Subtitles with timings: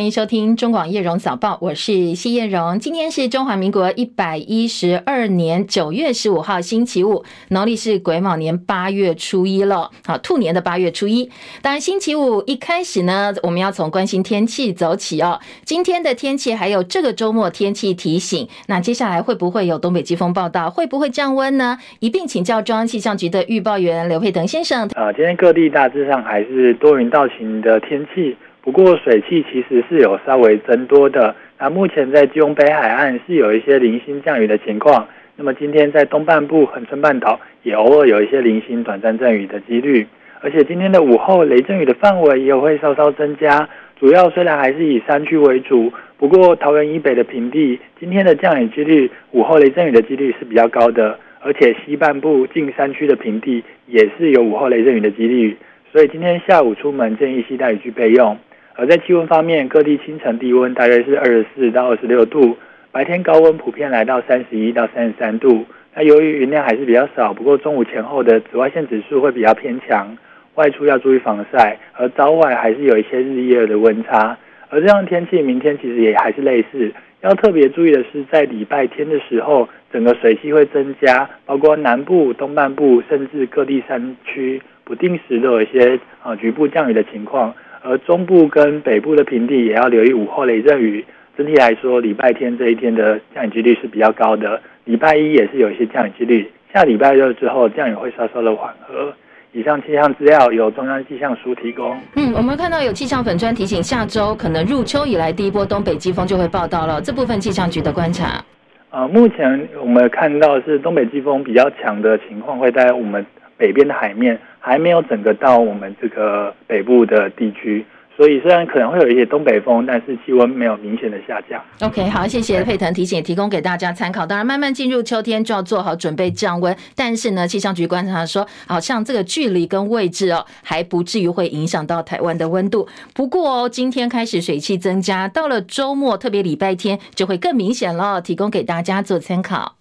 [0.00, 2.78] 欢迎收听中广叶荣早报，我是谢叶荣。
[2.78, 9.90] 今天是中华民国一百一十二年九月十五号星期五，农历是癸卯年八月初一了。
[10.06, 11.30] 好，兔年的八月初一。
[11.60, 15.38] 当然，星期五一开始呢，我们要从关心天气走起哦。
[15.66, 18.48] 今天的天气还有这个周末天气提醒。
[18.68, 20.70] 那接下来会不会有东北季风报道？
[20.70, 21.76] 会不会降温呢？
[21.98, 24.88] 一并请教中央气象局的预报员刘佩腾先生。
[24.94, 28.34] 啊，今天各地大致上还是多云到晴的天气。
[28.62, 31.34] 不过水汽其实是有稍微增多的。
[31.58, 35.08] 那目前在基隆北海岸是有一些零星降雨的情况。
[35.36, 40.06] 那么今天在东半部恒春半岛也偶尔有一些零星短暂阵雨的几率。
[40.42, 43.68] 而且今天的午后雷阵雨的范围也会稍稍增加。
[43.98, 51.18] 主要虽然还是以山区为主，不过桃园以北的平地今天的降雨几率，午后雷阵雨的几率是比较高的。
[51.42, 55.56] 而且西半部近山区的平地也是有午后雷阵雨的几率。
[55.90, 58.36] 所以今天下午出门建议携带雨具备用。
[58.80, 62.56] 而在气温方面，各地清晨低温大约是二十四到二十六度，
[62.90, 65.66] 白天高温普遍来到三十一到三十三度。
[65.94, 70.16] 那由于云量还是比较少，不过中午前后的紫外线指数会比较偏强，
[70.54, 71.78] 外出要注意防晒。
[71.92, 74.34] 而早晚还是有一些日夜的温差。
[74.70, 76.90] 而这样的天气，明天其实也还是类似。
[77.20, 87.54] 要特别注意的是，在礼拜天的时候，整个水汽会增加，包括南部、东半部，甚至各地山区，不定时都有一些啊局部降雨的情况。
[87.82, 91.04] 而中部跟北部的平地也要留意午后雷阵雨。
[91.36, 94.60] 整体来说，礼拜天这一天的降雨几率是比较高的。
[94.84, 96.50] 礼拜一也是有一些降雨几率。
[96.74, 99.12] 下礼拜六之后，降雨会稍稍的缓和。
[99.52, 101.98] 以上气象资料由中央气象署提供。
[102.14, 107.00] 嗯，我们看到有气象粉专提醒，下周可能入秋以来第一波东北季风就会报道了。
[107.00, 108.44] 这部分气象局的观察。
[108.90, 113.24] 呃，目前我们看到是东北季风比较强的情况会在我们
[113.56, 114.38] 北边的海面。
[114.60, 121.58] 还没有整个到我们这个北部的地区，所以虽然可能会有一些东北风，但是气温没有明显的下降。
[121.80, 124.26] OK，好，谢谢佩腾提醒，提供给大家参考。
[124.26, 132.86] 当然，慢慢进入秋天就要做好准备降温，但是呢，气象局观察说，好像这个距离跟位置哦，还不至于会影响到台湾的温度。
[133.14, 139.79] 不过哦，今天开始水汽增加，到了周末，特别礼拜天就会更明显了，提供给大家做参考。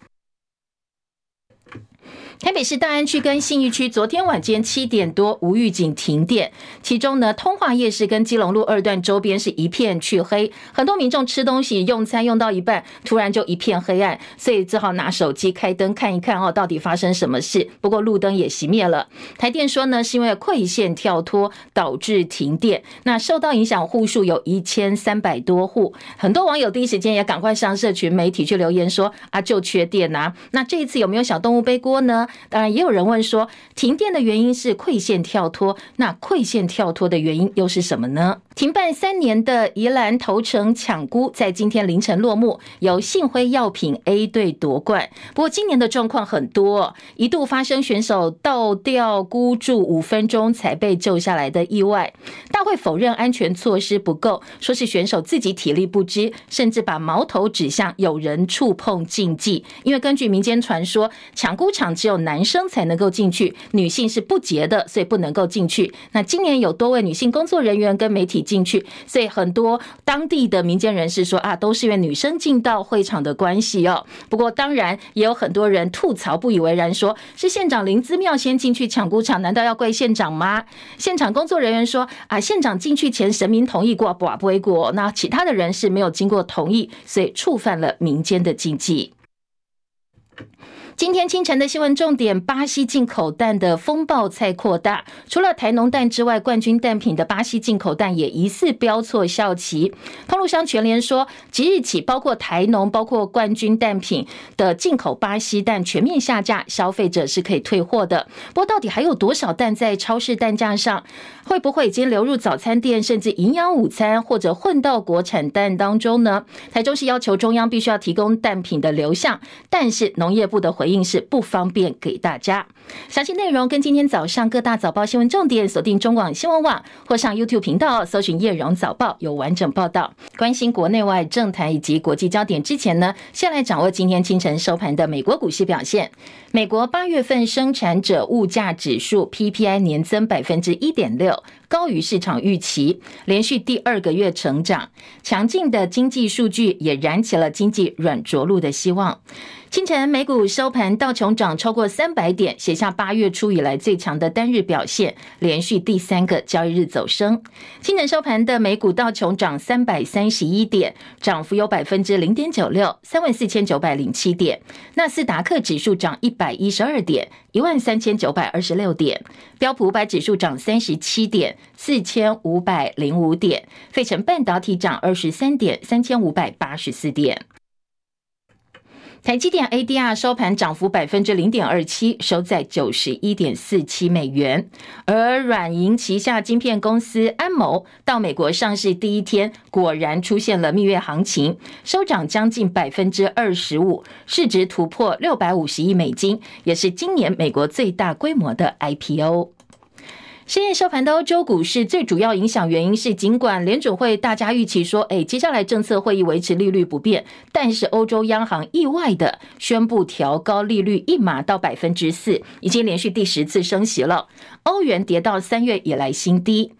[2.42, 17.70] 台北市大安区跟信义区昨天晚间七点多无预警停电，其中呢，通化夜市跟基隆路二段周边是一片黢黑，很多民众吃东西用餐用到一半，突然就一片黑暗，所以只好拿手机开灯看一看哦，到底发生什么事？
[17.82, 19.10] 不过路灯也熄灭了。
[19.38, 32.26] 台电说呢，是因为馈线跳脱导致停电，那受到影响户数有一千三百多户，很多网友第一时间也赶快上社群媒体去留言说啊，就缺电呐、啊，那这一次有没有小动物背锅呢？
[32.50, 38.42] 当然，也有人问说，停电的原因是馈线跳脱，那馈线跳脱的原因又是什么呢？
[38.56, 45.10] 停办三年的宜兰头城抢孤在今天凌晨落幕，由信辉药品 A 队夺冠。
[45.34, 52.14] 不过今年的状况很多，一度发生选手倒吊孤注五分钟才被救下来的意外。
[52.52, 59.64] 大会否认安全措施不够，说是选手自己体力不支，甚至把矛头指向有人触碰禁忌。
[59.84, 65.94] 因为根据民间传说，抢孤场只有男生才能够进去，女性是不洁的，所以不能够进去。
[66.12, 74.06] 那今年有多位女性工作人员跟媒体进去，所以很多当地的民间人士说啊，都是因为女生进到会场的关系哦。
[74.30, 80.66] 不过当然也有很多人吐槽不以为然说，是县长林姿妙先进去抢孤场，难道要怪县长吗？
[80.98, 89.14] 现场工作人员说啊，县长进去前神明同意过，不不为过，那其他的人是没有经过同意，所以触犯了民间的禁忌。
[91.00, 95.06] 今天清晨的新闻重点：巴西进口蛋的风暴再扩大。
[95.30, 99.94] 除了台农蛋之外，冠军蛋品的巴西进口蛋也疑似标错效期。
[100.28, 104.28] 通路商全联说，即日起，包括台农、包括冠军蛋品
[104.58, 108.28] 的进口巴西蛋全面下架，消费者是可以退货的。
[108.54, 111.06] 不过，到底还有多少蛋在超市蛋架上？
[111.46, 116.46] 会不会已经流入早餐店，甚至营养午餐，或者混到国产蛋当中呢？
[116.72, 119.40] 台中市要求中央必须要提供蛋品的流向，
[119.70, 122.68] 但是农业部的回应是不方便给大家。
[123.08, 130.12] 详细内容跟今天早上各大早报新闻重点锁定中广新闻网或上 YouTube 频道搜寻叶荣早报，有完整报道。
[130.38, 136.10] 关心国内外政坛以及国际焦点之前呢，先来掌握今天清晨收盘的美国股市表现。
[136.52, 141.44] 美国八月份生产者物价指数 PPI 年增百分之一点六。
[141.70, 144.90] 高于市场预期，连续第二个月成长，
[145.22, 149.22] 强劲的经济数据也燃起了经济软着陆的希望。
[149.70, 150.98] 清晨美股收盘。
[150.98, 157.44] 道琼涨超过三百点，写下八月初以来最强的单日表现，连续第三个交易日走升。
[157.80, 164.60] 清晨收盘的美股道琼涨三百三十一点，涨幅有百分之零点九六，三万四千九百零七点。
[164.96, 169.24] 纳斯达克指数涨一百一十二点，一万三千九百二十六点。
[169.60, 173.68] 标普五百指数涨三十七点，四千五百零五点。
[173.92, 177.46] 费城半导体涨二十三点，三千五百八十四点。
[179.22, 184.70] 台积电 ADR 收盘涨幅百分之零点二七，收在九十一点四七美元。
[185.06, 199.59] 而软银旗下晶片公司安谋到美国上市第一天，果然出现了蜜月行情，收涨将近百分之二十五，市值突破六百五十亿美金，也是今年美国最大规模的 IPO。
[200.50, 214.28] 深夜收盘的欧洲股市最主要影响原因是，尽管联准会大家预期说，哎，接下来政策会议维持利率不变，但是欧洲央行意外的宣布调高利率一码到百分之四，已经连续第十次升息了。
[214.64, 216.72] 欧元跌到三月以来新低。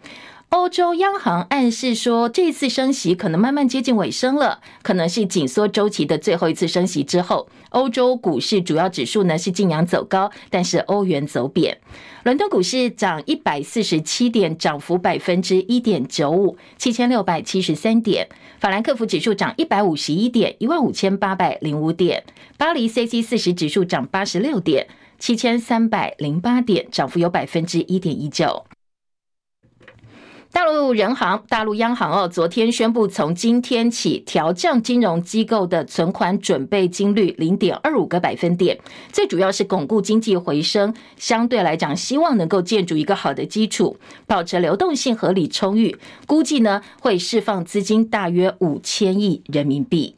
[0.50, 11.78] 欧洲央行暗示说，这次升息可能慢慢接近尾声了，可能是紧缩周期的最后一次升息之后，欧洲股市主要指数呢是劲扬走高，但是欧元走贬。
[12.24, 18.28] 伦敦股市涨一百四十七点，涨幅百分之一点九五，七千六百七十三点。
[18.58, 22.24] 法兰克福指数涨一百五十一点，一万五千八百零五点。
[22.58, 28.64] 巴黎 c c 四十指数涨八十六点，七千三百零八点，涨幅有百分之一点一九。
[30.52, 38.76] 大陆人行、大陆央行哦，昨天宣布从今天起调降金融机构的存款准备金率零点二五个百分点，
[39.12, 50.16] 最主要是巩固经济回升，相对来讲，希望能够建筑一个好的基础，保持流动性合理充裕，估计呢会释放资金大约五千亿人民币。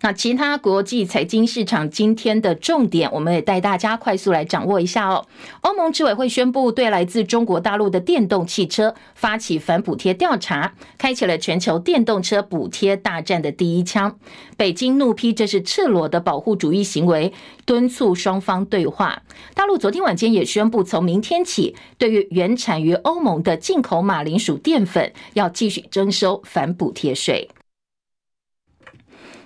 [0.00, 5.26] 那其他国际财经市场今天的重点，我们也带大家快速来掌握一下哦。
[5.62, 14.16] 欧盟执委会宣布对来自中国大陆的电动汽车发起反补贴调查，开启了全球电动车补贴大战的第一枪。
[14.56, 17.32] 北京怒批这是赤裸的保护主义行为，
[17.64, 19.22] 敦促双方对话。
[19.54, 27.48] 大陆昨天晚间也宣布，从明天起，对于原产于欧盟的进口马铃薯淀粉，要继续征收反补贴税。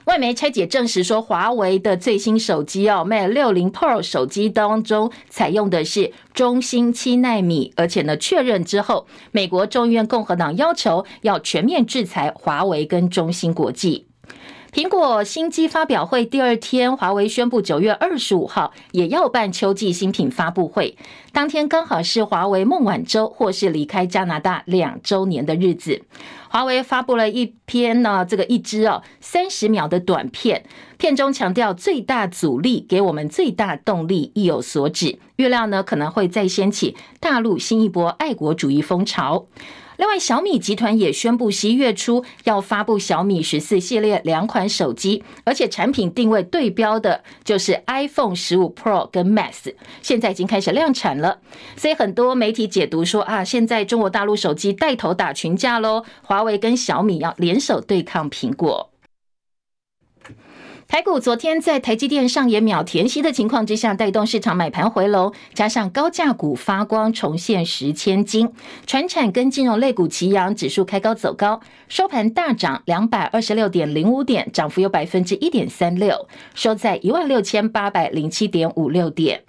[0.04, 14.08] 外媒拆解证实说，华为的最新手机哦，Mate 六零 Pro 手机当中采用的是中芯七纳米，而且呢确认之后，美国众议院共和党要求要全面制裁华为跟中芯国际。
[14.72, 20.96] 苹果新机发表会第二天，华为宣布九月二十五号也要办秋季新品发布会。
[21.30, 26.00] 当天刚好是华为孟晚舟或是离开加拿大两周年的日子。
[26.48, 30.64] 华为发布了一篇呢，这个一支哦三十秒的短片，
[30.96, 35.18] 片中强调最大阻力给我们最大动力，意有所指。
[35.36, 39.48] 预料呢可能会再掀起大陆新一波爱国主义风潮。
[40.02, 49.72] 另外，小米集团也宣布十一月初要发布小米十四系列两款手机，而且产品定位对标的就是 iPhone 十五 Pro 跟 Max，
[50.02, 51.38] 现在已经开始量产了。
[51.76, 58.91] 所以很多媒体解读说啊，现在中国大陆手机带头打群架喽，华为跟小米要联手对抗苹果。
[60.92, 68.52] 台股昨天在台积电上演秒填息的情况之下，带动市场买盘回笼，加上高价股发光重现十千金，
[68.86, 79.44] 传产跟金融类股齐扬，指数开高走高，收盘大涨两百二十六点零五点，涨幅有百分之一点三六，收在一万六千八百零七点五六点。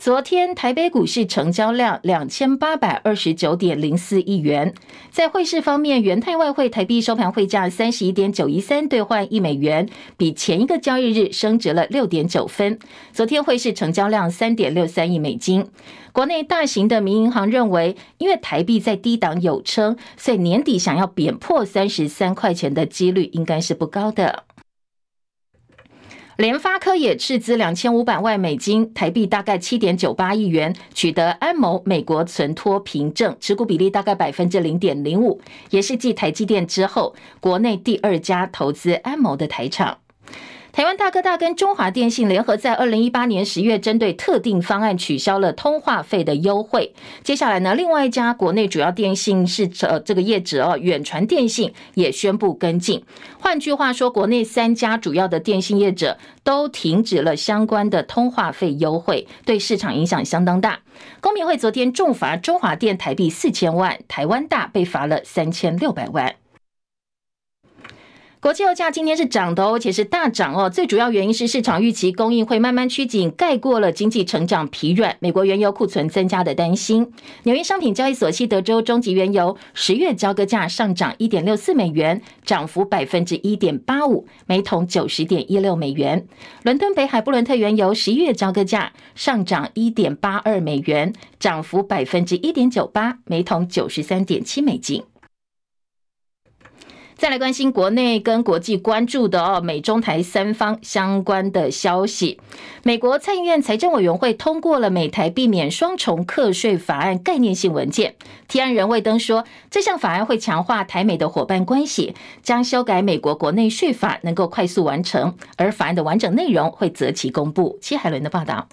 [0.00, 4.72] 昨天台北股市成交量两千八百二十九点零四亿元。
[5.10, 12.78] 在汇市方面，元泰外汇台币收盘汇价三十一点九一三兑换一美元，比前一个交易日升值了六点九分。
[13.12, 15.68] 昨天汇市成交量三点六三亿美金。
[16.12, 24.44] 国内大型的民营银行认为，因为台币在低档有撑，所以年底想要贬破三十三块钱的几率应该是不高的。
[26.40, 39.98] 联发科也斥资两千五百万美金，台币大概七点九八亿元，取得安谋美国存托凭证，持股比例大概百分之零点零五，也是继台积电之后，国内第二家投资安谋的台厂。
[40.72, 46.94] 台湾大哥大跟中华电信联合在二零一八年十月，针对特定方案取消了通话费的优惠。
[47.24, 53.04] 接下来呢，另外一家国内主要电信是呃这个业者哦，远传电信也宣布跟进。
[53.40, 60.78] 换句话说，国内三家主要的电信业者都停止了相关的通话费优惠，对市场影响相当大。
[61.20, 66.36] 公民会昨天重罚中华电台币四千万，台湾大被罚了三千六百万。
[68.40, 70.70] 国际油价今天是涨的哦，而且是大涨哦。
[70.70, 77.06] 最主要原因是市场预期供应会慢慢趋紧，盖过了经济成长疲软、美国原油库存增加的担心。
[77.42, 86.26] 纽约商品交易所西德州中级原油十月交割价上涨一点六四美元，涨幅百分之一点八五，每桶九十点一六美元。
[86.62, 95.02] 伦敦北海布伦特原油十一月交割价上涨一点八二美元，涨幅百分之一点九八，每桶九十三点七美金。
[97.20, 102.40] 再来关心国内跟国际关注的哦，美中台三方相关的消息。
[102.82, 108.14] 美国参议院财政委员会通过了美台避免双重课税法案概念性文件，
[108.48, 117.78] 提案人魏登说，这项法案会强化台美的伙伴关系，将修改美国国内税法能够快速完成，而法案的完整内容会择期公布。
[117.82, 118.66] 戚海伦的报道。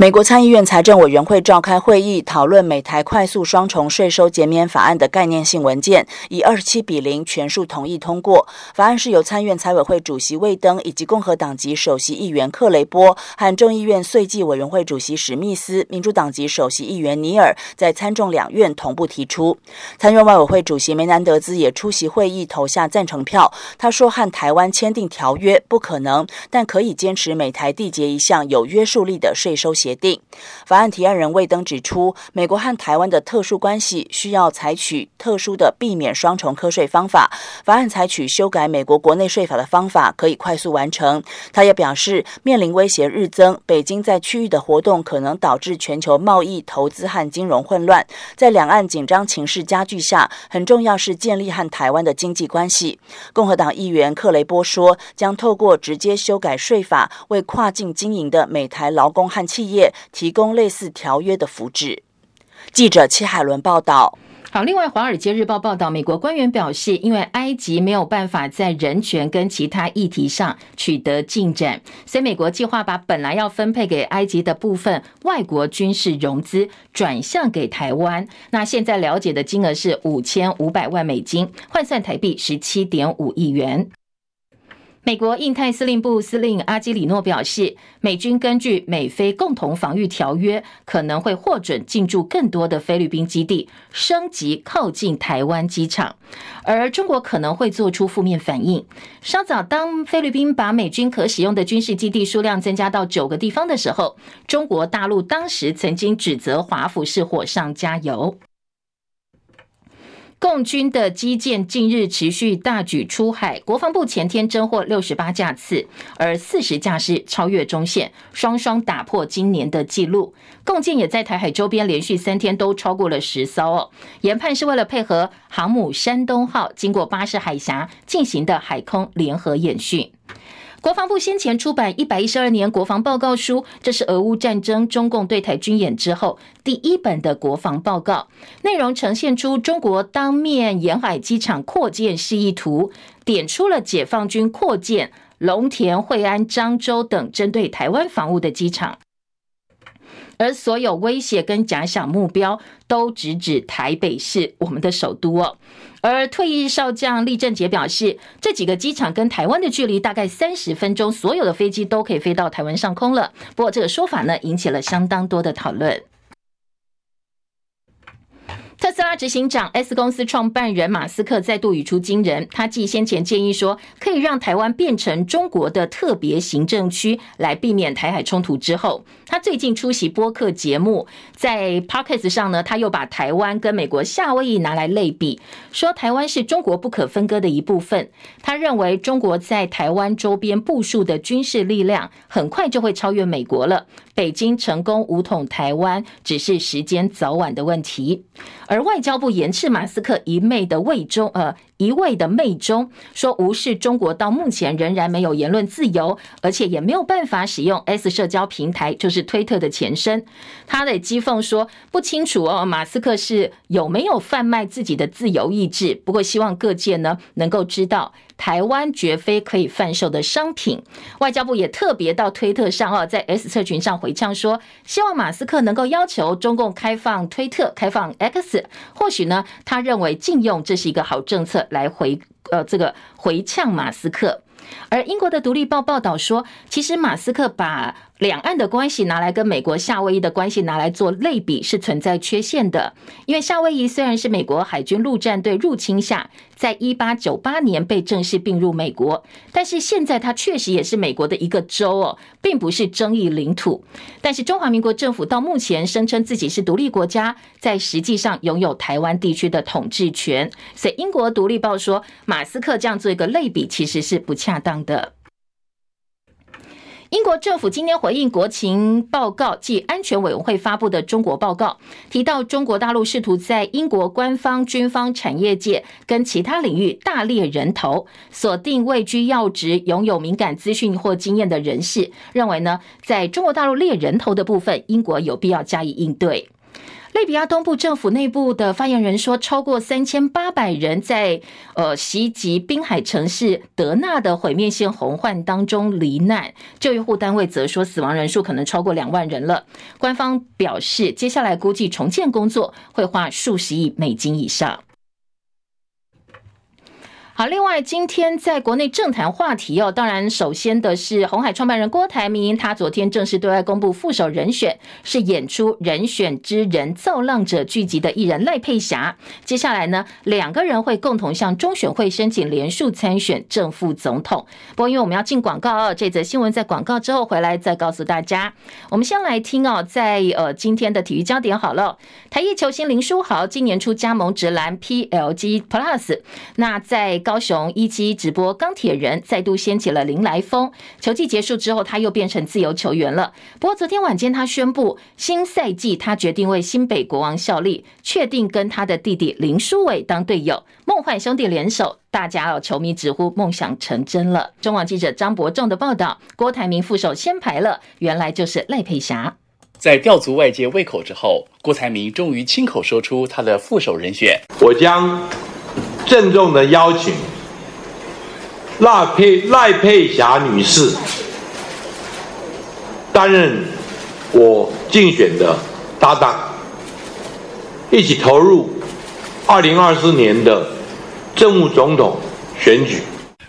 [0.00, 8.46] 美国参议院财政委员会召开会议，讨论美台快速双重税收减免法案的概念性文件，以二十七比零全数同意通过。
[8.76, 19.58] 法案是由参院财委会主席魏登以及共和党籍首席议员克雷波和众议院税计委员会主席史密斯、民主党籍首席议员尼尔在参众两院同步提出。
[19.98, 23.52] 参院外委会主席梅南德兹也出席会议，投下赞成票。
[23.76, 30.20] 他说：“和台湾签订条约不可能，但可以坚持美台缔结一项有约束力的税收协。”决定。
[30.66, 37.30] 法案提案人魏登指出，美国和台湾的特殊关系需要采取特殊的避免双重课税方法。
[37.64, 41.22] 法案采取修改美国国内税法的方法，可以快速完成。
[41.54, 48.06] 他也表示，面临威胁日增，北京在区域的活动可能导致全球贸易、投资和金融混乱。
[48.36, 53.00] 在两岸紧张情势加剧下，很重要是建立和台湾的经济关系。
[53.32, 59.77] 共和党议员克雷波说，将透过直接修改税法，为跨境经营的美台劳工和企业。
[60.12, 61.98] 提供类似条约的福祉。
[62.72, 64.18] 记者戚海伦报道。
[64.50, 78.26] 好，另外，《华尔街日报》报道，美国官员表示，因为埃及没有办法在人权跟其他议题上取得进展，所以美国计划把本来要分配给埃及的部分外国军事融资转向给台湾。
[78.50, 83.90] 那现在了解的金额是五千五百万美金，换算台币十七点五亿元。
[85.08, 96.16] 美国印太司令部司令阿基里诺表示，美军根据美菲共同防御条约，可能会获准进驻更多的菲律宾基地，升级靠近台湾机场，
[96.62, 98.84] 而中国可能会做出负面反应。
[99.22, 108.36] 稍早，当菲律宾把美军可使用的军事基地数量增加到九个地方的时候，中国大陆当时曾经指责华府是火上加油。
[110.40, 120.32] 共军的机舰近日持续大举出海，国防部前天侦获六十八架次，而四十架是超越中线，双双打破今年的纪录。
[120.62, 123.90] 共舰也在台海周边连续三天都超过了十艘哦，
[124.20, 130.12] 研判是为了配合航母山东号经过巴士海峡进行的海空联合演训。
[130.80, 138.28] 国防部先前出版一百一十二年国防报告书，这是俄乌战争中共对台军演之后第一本的国防报告，
[138.62, 142.92] 内容呈现出中国当面沿海机场扩建示意图，
[143.24, 148.98] 点出了解放军扩建龙田、惠安、漳州等针对台湾防务的机场。
[150.38, 155.58] 而所有威胁跟假想目标都直指台北市，我们的首都哦。
[156.00, 163.32] 而退役少将厉正杰表示，这几个机场跟台湾的距离大概三十分钟，所有的飞机都可以飞到台湾上空了。
[163.56, 166.00] 不过这个说法呢，引起了相当多的讨论。
[168.78, 185.40] 特斯拉执行长 S 公司创办人马斯克再度语出惊人，他继先前建议说可以让台湾变成中国的特别行政区来避免台海冲突之后，他最近出席播客节目，在 Podcast 上呢，他又把台湾跟美国夏威夷拿来类比，
[185.72, 188.08] 说台湾是中国不可分割的一部分。
[188.42, 193.86] 他认为中国在台湾周边部署的军事力量很快就会超越美国了。
[194.14, 198.24] 北京成功武统台湾，只是时间早晚的问题。
[198.68, 210.24] 而外交部严斥马斯克一昧的媚中，呃，一味的媚中，说无视中国到目前仍然没有言论自由，而且也没有办法使用 S 社交平台，就是推特的前身。
[210.66, 215.94] 他的讥讽说不清楚哦，马斯克是有没有贩卖自己的自由意志？
[215.94, 218.12] 不过希望各界呢能够知道。
[218.36, 220.80] 台湾绝非可以贩售的商品。
[221.18, 228.64] 外交部也特别到推特上哦，在 S 社群上回呛说，希望马斯克能够要求中共开放推特、开放 X。
[228.94, 232.20] 或许呢，他认为禁用这是一个好政策，来回
[232.50, 234.42] 呃这个回呛马斯克。
[234.90, 242.94] 而英国的《独立报》报道说，其实马斯克把两岸的关系拿来跟美国夏威夷的关系拿来做类比是存在缺陷的，
[243.26, 249.22] 因为夏威夷虽然是美国海军陆战队入侵下，在一八九八年被正式并入美国，
[249.52, 253.84] 但是现在它确实也是美国的一个州哦，并不是争议领土。
[254.20, 265.12] 但是中华民国政府到目前声称自己是独立国家，在实际上拥有台湾地区的统治权，所以英国独立报说马斯克这样做一个类比其实是不恰当的。
[267.10, 271.78] 英国政府今天回应国情报告暨安全委员会发布的中国报告，
[272.10, 286.50] 提到中国大陆试图在英国官方、军方、产业界跟其他领域大猎人头，锁定位居要职、拥有敏感资讯或经验的人士，认为呢，在中国大陆猎人头的部分，英国有必要加以应对。
[287.18, 291.40] 利比亚东部政府内部的发言人说，超过三千八百人在
[291.74, 299.64] 呃袭击滨海城市德纳的毁灭性洪患当中罹难，救援护单位则说死亡人数可能超过两万人了。
[299.98, 304.80] 官方表示，接下来估计重建工作会花数十亿美金以上。
[307.38, 319.16] 好，另外今天在国内政坛话题哦，当然首先的是红海创办人郭台铭，他昨天正式对外公布副手人选，是演出《人选之人造浪者》剧集的艺人赖佩霞。
[319.44, 324.44] 接下来呢，两个人会共同向中选会申请连署参选正副总统。
[324.70, 328.52] 不过因为我们要进广告哦，这则新闻在广告之后回来再告诉大家。
[328.90, 331.98] 我们先来听哦，在呃今天的体育焦点好了，
[332.30, 336.18] 台裔球星林书豪今年初加盟职篮 PLG Plus，
[336.56, 343.34] 那在高雄一期直播钢铁人再度掀起了林来疯，球季结束之后，他又变成自由球员了。
[343.60, 354.52] 不过昨天晚间，他宣布新赛季他决定为新北国王效力，确定跟他的弟弟林书伟当队友，梦幻兄弟联手，大家哦，球迷直呼梦想成真了。
[354.62, 359.36] 中网记者张伯仲的报道，郭台铭副手先排了，原来就是赖佩霞。
[359.76, 365.20] 在吊足外界胃口之后，郭台铭终于亲口说出他的副手人选，我将。
[366.08, 367.12] 郑重的邀请
[368.80, 370.90] 赖佩赖佩霞女士
[373.12, 373.64] 担任
[374.32, 375.56] 我竞选的
[376.00, 376.34] 搭档，
[377.90, 378.70] 一起投入
[379.46, 380.66] 二零二四年的
[381.34, 382.16] 政务总统
[382.58, 383.02] 选举。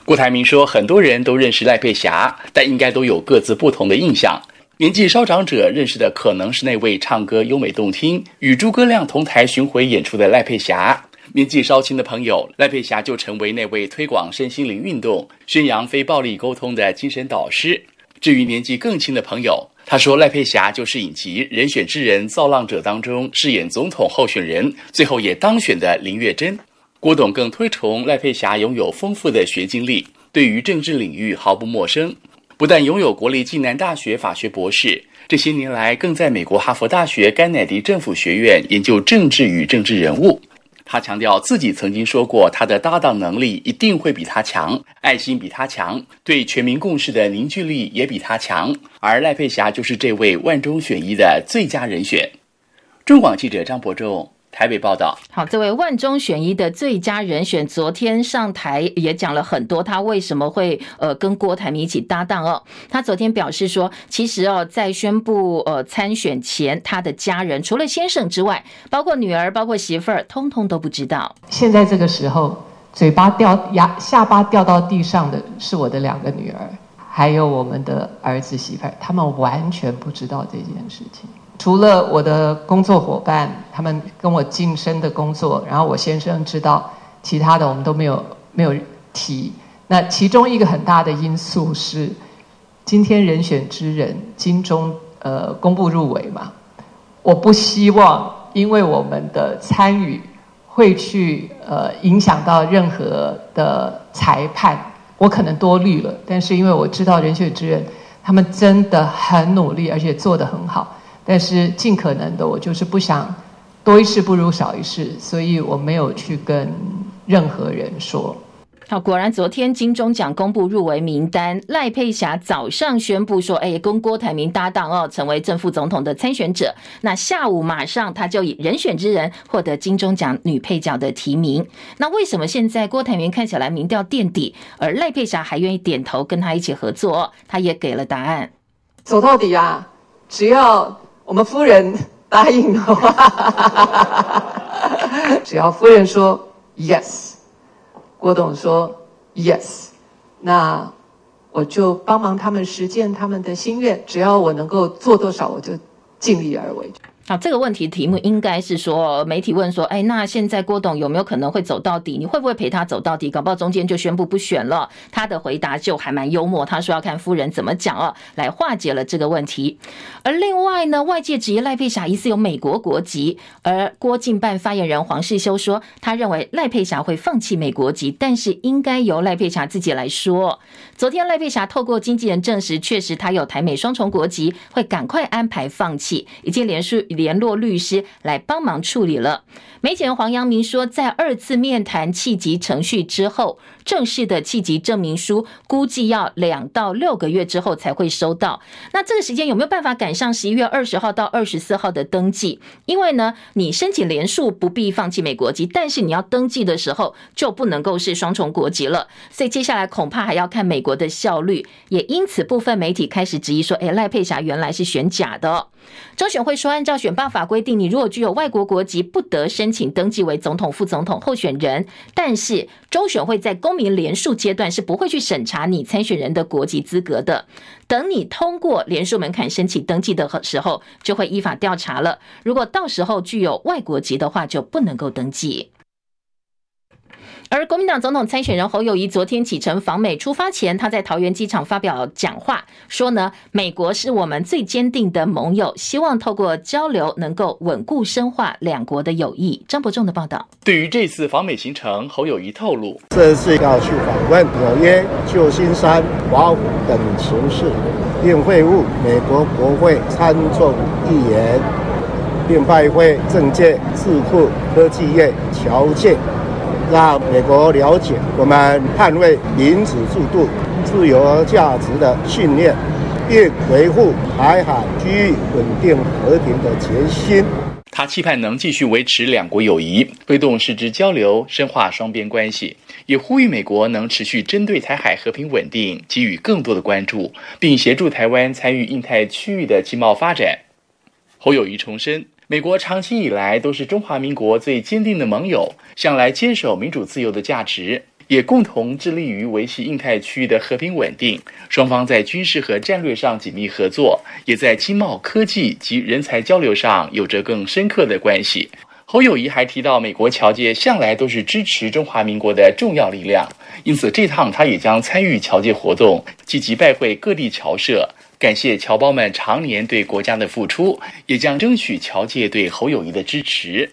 [0.04, 4.42] 郭台铭说，很多人都认识赖佩霞，但应该都有各自不同的印象。
[4.78, 11.06] 年纪稍长者认识的可能是那位唱歌优美动听、与诸葛亮同台巡回演出的赖佩霞。
[11.34, 17.80] 年纪稍轻的朋友赖佩霞就成为那位推广身心灵运动、宣扬非暴力沟通的精神导师。
[18.20, 26.58] 至于年纪更轻的朋友，他说赖佩霞就是影集《人选之人造浪者》当中饰演总统候选人，最后也当选的林月珍。
[27.00, 32.14] 郭董更推崇赖佩霞拥有丰富的学经历，对于政治领域毫不陌生。
[32.58, 40.42] 不但拥有国立暨南大学法学博士，这些年来更在美国哈佛大学甘乃迪政府学院研究政治与政治人物。
[40.92, 48.76] 他强调自己曾经说过，他的搭档能力一定会比他强，爱心比他强，对全民共识的凝聚力也比他强。
[49.00, 52.28] 而赖佩霞就是这位万中选一的最佳人选。
[53.06, 54.32] 中广记者张博仲。
[54.52, 62.62] 台北报道，好，这位万中选一的最佳人选，昨天上台也讲了很多，他为什么会呃跟郭台铭一起搭档哦？
[62.90, 71.34] 他昨天表示说，其实哦，在宣布呃参选前，他的家人除了先生之外，包括女儿、包括媳妇儿，通通都不知道。
[71.50, 76.70] 现在这个时候，嘴巴掉牙、下巴掉到地上的是我的两个女儿，
[77.08, 81.30] 还有我们的儿子媳妇儿，他们完全不知道这件事情。
[81.60, 86.90] 除了我的工作伙伴，他们跟我晋升的工作，然后我先生知道，
[87.22, 88.74] 其他的我们都没有没有
[89.12, 89.52] 提。
[89.88, 92.10] 那其中一个很大的因素是，
[92.86, 96.50] 今天人选之人金钟呃公布入围嘛，
[97.22, 100.22] 我不希望因为我们的参与
[100.66, 104.80] 会去呃影响到任何的裁判，
[105.18, 106.14] 我可能多虑了。
[106.26, 107.86] 但是因为我知道人选之人
[108.24, 110.96] 他们真的很努力，而且做得很好。
[111.26, 113.34] 但是尽可能的，我就是不想
[113.84, 116.72] 多一事不如少一事，所以我没有去跟
[117.26, 118.36] 任何人说。
[118.88, 126.74] 好，果然昨天金钟奖公布入围名单，赖佩霞早上宣布说，哎，跟郭台铭搭档哦，成为正副总统的参选者。
[127.02, 131.64] 那下午马上他就以人选之人获得金钟奖女配角的提名。
[131.98, 137.32] 那为什么现在郭台铭看起来民调垫底，而赖佩霞还愿意点头跟他一起合作？
[137.48, 138.50] 他也给了答案，
[139.04, 139.88] 走到底啊，
[140.28, 141.00] 只要。
[141.30, 141.94] 我们夫人
[142.28, 143.14] 答应的话，
[145.46, 146.44] 只要夫人说
[146.76, 147.34] yes，
[148.18, 148.92] 郭董说
[149.36, 149.90] yes，
[150.40, 150.92] 那
[151.52, 155.74] 我就帮忙他们实践他们的心愿，只要我能够做多少，我就
[156.18, 156.92] 尽力而为。
[157.30, 162.18] 好，这个问题题目应该是说，媒体问说，哎，那现在郭董有没有可能会走到底？
[162.18, 163.30] 你会不会陪他走到底？
[163.30, 164.90] 搞不好中间就宣布不选了。
[165.12, 169.78] 他的回答就还蛮幽默，他说要看夫人怎么讲哦，来化解了这个问题。
[170.24, 180.58] 而另外呢，外界质疑赖佩霞疑似有美国国籍，而郭进办发言人黄世修说，他认为赖佩霞会放弃美国籍，但是应该由赖佩霞自己来说。
[180.98, 187.06] 昨天赖佩霞透过经纪人证实，确实他有台美双重国籍，会赶快安排放弃，已经连续。
[187.20, 189.44] 联络律师来帮忙处理了。
[189.82, 198.62] 媒体人黄阳明说，在二次面谈弃籍程序之后，正式的弃籍证明书估计要两到六个月之后才会收到。
[198.94, 202.60] 那这个时间有没有办法赶上十一月二十号到二十四号的登记？
[202.86, 209.08] 因为呢，你申请联署不必放弃美国籍，但是你要登记的时候就不能够是双重国籍了。
[209.30, 211.66] 所以接下来恐怕还要看美国的效率。
[211.90, 215.68] 也因此，部分媒体开始质疑说：“诶，赖佩霞原来是选假的。”
[216.16, 221.86] 中选会说，按照选罢法规定，你如果具有外国国籍，不得申请登记为总统、副总统候选人。
[222.14, 227.46] 但是中选会在公民联署阶段是不会去审查你参选人的国籍资格的。
[227.88, 232.20] 等你通过联署门槛申请登记的时候，就会依法调查了。
[232.44, 235.72] 如果到时候具有外国籍的话，就不能够登记。
[237.52, 249.66] 而国民党总统参选人侯友谊昨天启程访美，出发前他在桃园机场发表讲话，说呢，美国是我们最坚定的盟友，希望透过交流能够稳固深化两国的友谊。
[249.68, 250.48] 张伯仲的报道。
[250.64, 256.58] 对于这次访美行程，侯友谊透露，这次要去访问纽约、旧金山、华府
[256.88, 257.72] 等城市，
[258.24, 260.72] 并会晤美国国会参众
[261.10, 261.60] 议员，
[262.48, 266.16] 并拜会政界、智库、科技业、侨界。
[266.92, 270.48] 让美国了解我们捍卫民主制度、
[270.84, 272.76] 自由价值的信念，
[273.28, 277.46] 并维护台海区域稳定和平的决心。
[277.92, 290.60] 他期盼能继续维持两国友谊，推动实质交流，深化双边关系，也呼吁美国能持续针对台海和平稳定给予更多的关注，并协助台湾参与印太区域的经贸发展。
[291.38, 292.26] 侯友谊重申。
[292.52, 301.40] 美国长期以来都是中华民国最坚定的盟友，向来坚守民主自由的价值，也共同致力于维系印太区域的和平稳定。
[301.70, 308.68] 双方在军事和战略上紧密合作，也在经贸、科技及人才交流上有着更深刻的关系。
[309.06, 313.48] 侯友谊还提到，美国侨界向来都是支持中华民国的重要力量，
[313.84, 318.10] 因此这趟他也将参与侨界活动，积极拜会各地侨社。
[318.40, 323.92] 感谢侨胞们常年对国家的付出，也将争取侨界对侯友谊的支持。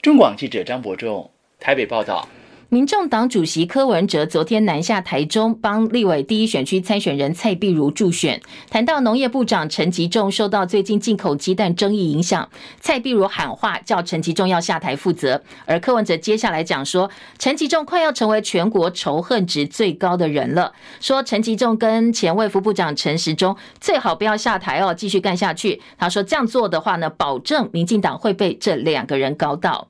[0.00, 2.28] 中广记者张伯仲台北报道。
[2.72, 8.40] 民众党主席柯文哲昨天南下台中，帮立委第一选区参选人蔡碧如助选。
[8.70, 12.48] 谈到农业部长陈吉仲受到最近进口鸡蛋争议影响，
[12.80, 15.42] 蔡碧如喊话叫陈吉仲要下台负责。
[15.66, 25.82] 而柯文哲接下来讲说，陈吉仲快要成为全国仇恨值最高的人了，说陈吉仲跟前卫副部长陈时中最好不要下台哦，继续干下去。
[25.98, 29.88] 他说这样做的话呢，保证民进党会被这两个人搞倒。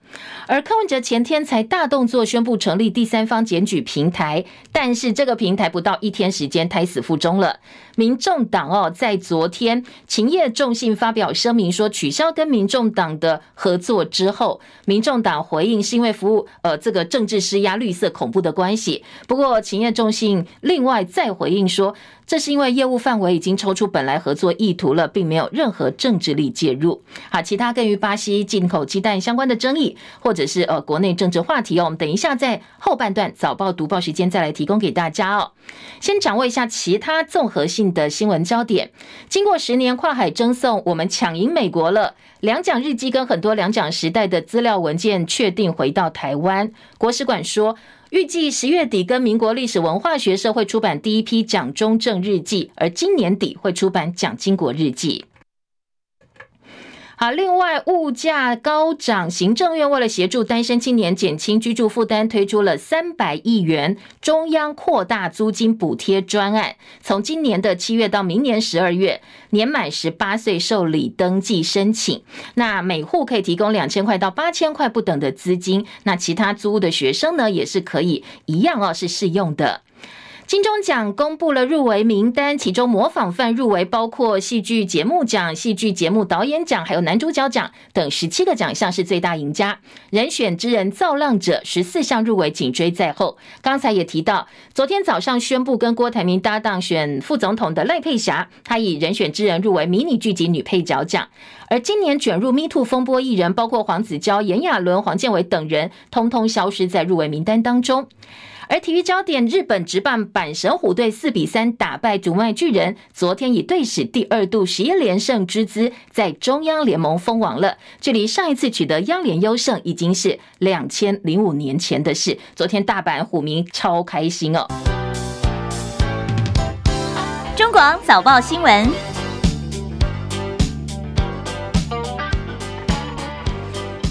[0.49, 2.72] 而柯文哲前天才大动作宣布成。
[2.73, 7.61] 成立第三方检举平台，但是这个平台不到一天时间胎死腹中了。
[7.97, 19.05] 民众党哦，在昨天勤业众信发表声明说取消跟民众党的合作之后，民众党回应是因为服务呃这个政治施压、绿色恐怖的关系。
[19.29, 21.95] 不过勤业众信另外再回应说。
[22.33, 27.03] 这是因为业务范围已经超出本来合作意图了，并没有任何政治力介入。
[27.29, 35.53] 好，其他跟于巴西进口鸡蛋相关的争议，或者是呃国内政治话题哦，我们等一下在后半段早报读报时间再来提供给大家哦。
[36.01, 38.93] 先掌握一下其他综合性的新闻焦点。
[39.29, 42.15] 经过十年跨海争送，我们抢赢美国了。
[42.41, 47.77] 两蒋日记跟很多两蒋时代的资料文件确定回到台湾，国史馆说。
[48.13, 55.25] 预计十月底跟民国历史文化学社会出版第一批蒋中正日记，而今年底会出版蒋经国日记。
[57.23, 66.75] 啊，另外物价高涨，行政院为了协助单身青年减轻居住负担，推出了三百亿元中央扩大租金补贴专案。
[67.01, 75.87] 从今年的七月到明年十二月，年满十八岁受理登记申请，那每户可以提供两千块到八千块不等的资金。
[76.03, 79.83] 那其他租屋的学生呢，也是可以一样哦，是适用的。
[80.53, 89.79] 金钟奖公布了入围名单，其中模仿范入围包括戏剧节目奖、戏剧节目导演奖，还有男主角奖等十七个奖项是最大赢家。
[90.11, 93.39] 人选之人造浪者十四项入围紧追在后。
[93.63, 101.29] 刚才也提到，昨天早上宣布跟郭台铭搭档选副总统的赖佩霞，她以人选之人入围迷你剧集女配角奖。
[101.71, 108.07] 而今年卷入 Me Too 风波艺人，包括黄子佼、炎亚纶、黄建伟等人，通通消失在入围名单当中。
[108.73, 117.77] 而体育焦点，日本职棒阪神虎队四比三打败主卖巨人，昨天以队史第二度十一连胜之姿，在中央联盟封王了。
[118.01, 122.39] 距离上一次取得央联优胜，已经是两千零五年前的事。
[122.57, 124.67] 昨天大阪虎迷超开心哦！
[127.55, 128.89] 中广早报新闻。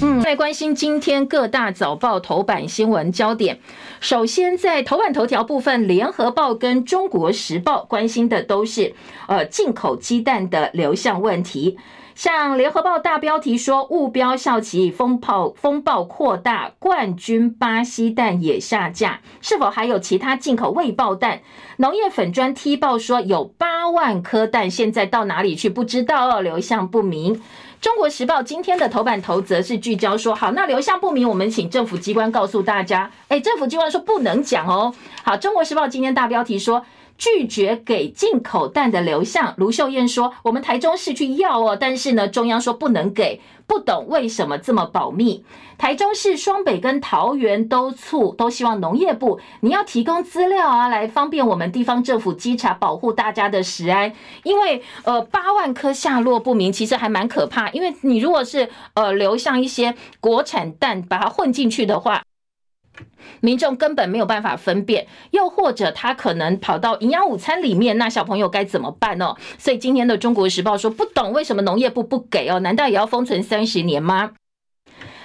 [0.03, 3.59] 嗯，来关心今天各大早报头版新闻焦点。
[4.01, 8.95] 首先，在头版头条部分，联合报跟中国时报关心的都是
[9.27, 11.77] 呃进口鸡蛋的流向问题。
[12.15, 21.41] 像联合报大标题说，误标效期风暴风暴扩大，冠军巴西蛋也下架，是否还有其他进口未爆蛋？
[21.77, 27.39] 农业粉专踢爆说有八万颗蛋，现在到哪里去不知道，流向不明。
[27.81, 33.09] 中国时报今天的头版头则是聚焦说，好，那流向不明，我们请政府机关告诉大家。
[33.27, 34.93] 哎，政府机关说不能讲哦。
[35.23, 36.85] 好，中国时报今天大标题说，
[37.21, 39.53] 拒绝给进口蛋的流向。
[39.57, 43.39] 卢秀燕说，我们台中市去要哦，但是呢，中央说不能给。
[43.67, 45.45] 不懂为什么这么保密？
[45.77, 54.11] 台中市、双北跟桃园都促都希望农业部你要提供资料啊，来方便我们地方政府稽查，保护大家的食安。
[54.43, 57.69] 因为呃，八万颗下落不明，其实还蛮可怕。
[57.69, 62.23] 因为你如果是呃流向一些国产蛋，把它混进去的话。
[63.39, 69.35] 民众根本没有办法分辨，又或者他可能跑到营养午餐里面，那小朋友该怎么办哦？
[69.57, 72.59] 所以今天的《中国时报》说不懂为什么农业部不给哦？
[72.59, 74.31] 难道也要封存三十年吗？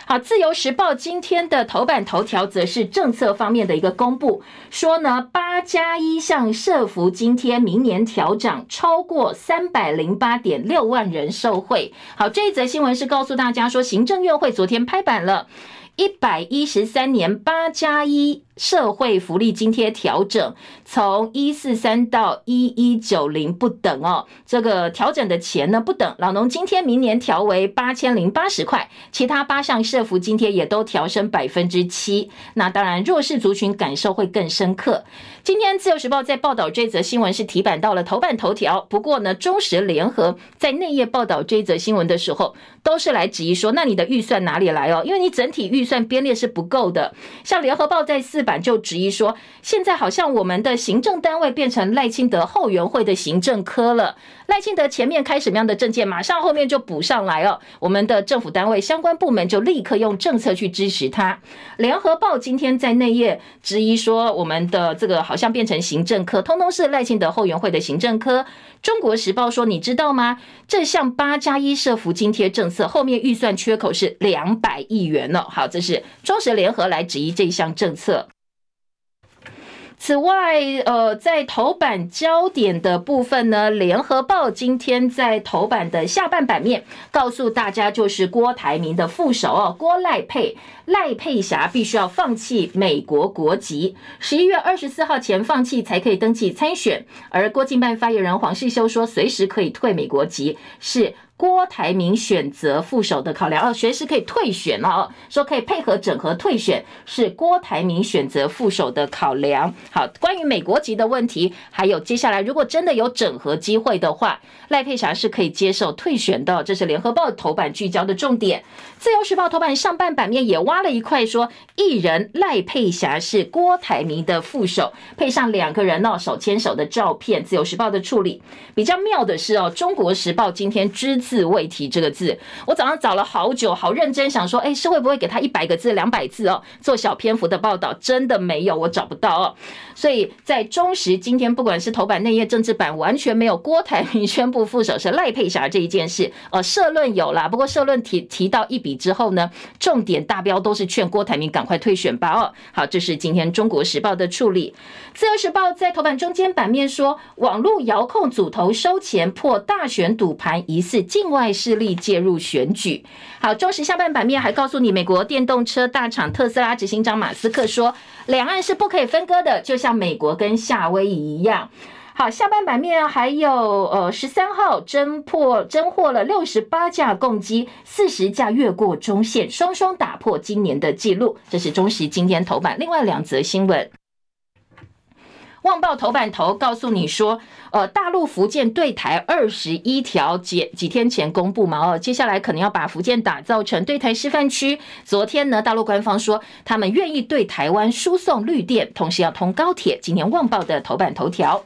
[0.08, 11.92] 好，《自由时报》今天的头版头条则是政策方面的一个公布，说呢八加一项社福今天明年调涨，超过三百零八点六万人受惠。
[12.14, 15.48] 好，这一则新闻是告诉大家说，行政院会昨天拍板了。
[15.96, 24.26] 一百一十三年八加一社会福利津贴调整，从一四三到一一九零不等哦。
[24.46, 32.30] 这个调整的钱呢不等，老农津贴明年调为八千零八十块，其他八项社福津贴也都调升百分之七。
[32.54, 35.04] 那当然弱势族群感受会更深刻。
[35.42, 45.02] 今天自由时报在报道这则新闻是提版到了头版头条，不过呢中时联合在内页报道这则新闻的时候，都是来质疑说，那你的预算哪里来哦？
[45.04, 47.14] 因为你整体预算编列是不够的。
[47.44, 54.16] 像联合报在四版就质疑说，现在好像我们的行政单位变成赖清德后援会的行政科了。
[54.46, 57.58] 赖清德前面开什么样的政见，马上后面就补上来哦。
[57.80, 61.40] 我们的政府单位相关部门就立刻用政策去支持他。
[61.78, 68.46] 联合报今天在内页质疑说，我们的这个好像变成行政科，通通是赖清德后援会的行政科。
[68.80, 70.38] 中国时报说，你知道吗？
[70.68, 75.44] 这项八加一社福津贴政策后面预算缺口是两百亿元呢。
[75.50, 78.28] 好，这是中时联合来质疑这项政策。
[79.98, 97.04] 此外，呃，在头版焦点的部分呢，联合报今天在头版的下半版面告诉大家，就是郭台铭的副手哦，郭赖佩赖佩霞必须要放弃美国国籍，十一月二十四号前放弃才可以登记参选。
[97.30, 101.14] 而郭进办发言人黄世修说，随时可以退美国籍，是。
[101.38, 109.74] 郭台铭选择副手的考量哦，随时可以退选哦，说可以配合整合退选，是郭台铭选择副手的考量。
[109.90, 116.64] 好，关于美国籍的问题，还有接下来如果真的有整合机会的话，赖佩霞是可以接受退选的。
[116.64, 118.64] 这是联合报头版聚焦的重点。
[118.98, 127.44] 自由时报头版上半版面也挖了一块，说艺人赖佩霞是郭台铭的副手，配上两个人哦手牵手的照片。
[127.44, 128.40] 自由时报的处理
[128.74, 131.25] 比较妙的是哦，中国时报今天之。
[131.26, 137.92] 字未提这个字，我早上找了好久，好认真想说，哎，是会不会给他一百个字、两百字哦，做小篇幅的报道？
[137.94, 139.54] 真的没有，我找不到哦。
[139.96, 146.30] 所以在中时今天，不管是头版、内页、政治版，完全没有郭台铭宣布副手是赖佩霞这一件事。
[146.50, 152.32] 呃，社论有啦，不过社论提提到一笔之后呢，重点大标都是劝郭台铭赶快退选吧。
[152.40, 154.74] 哦，好，这是今天中国时报的处理。
[155.14, 161.02] 自由时报在头版中间版面说，网络遥控组头收钱破大选赌盘疑似。
[161.16, 163.02] 境外势力介入选举。
[163.40, 167.94] 好，中时下半版面还告诉你，美国电动车大厂特斯拉执行长马斯克说，
[168.26, 171.70] 两岸是不可以分割的，就像美国跟夏威夷一样。
[172.14, 181.38] 好，下半版面还有呃，十三号侦破侦获了六十八架共机，四十架越过中线，双双打破今年的记录。
[181.48, 183.90] 这是中时今天头版，另外两则新闻。
[185.66, 187.40] 旺报头版头告诉你说，
[187.72, 194.78] 呃，大陆福建对台二十一条几几天前公布嘛，哦，接下来可能要把福建打造成对台示范区。
[195.04, 199.98] 昨天呢，大陆官方说他们愿意对台湾输送绿电，同时要通高铁。
[200.00, 201.60] 今天旺报的头版头条。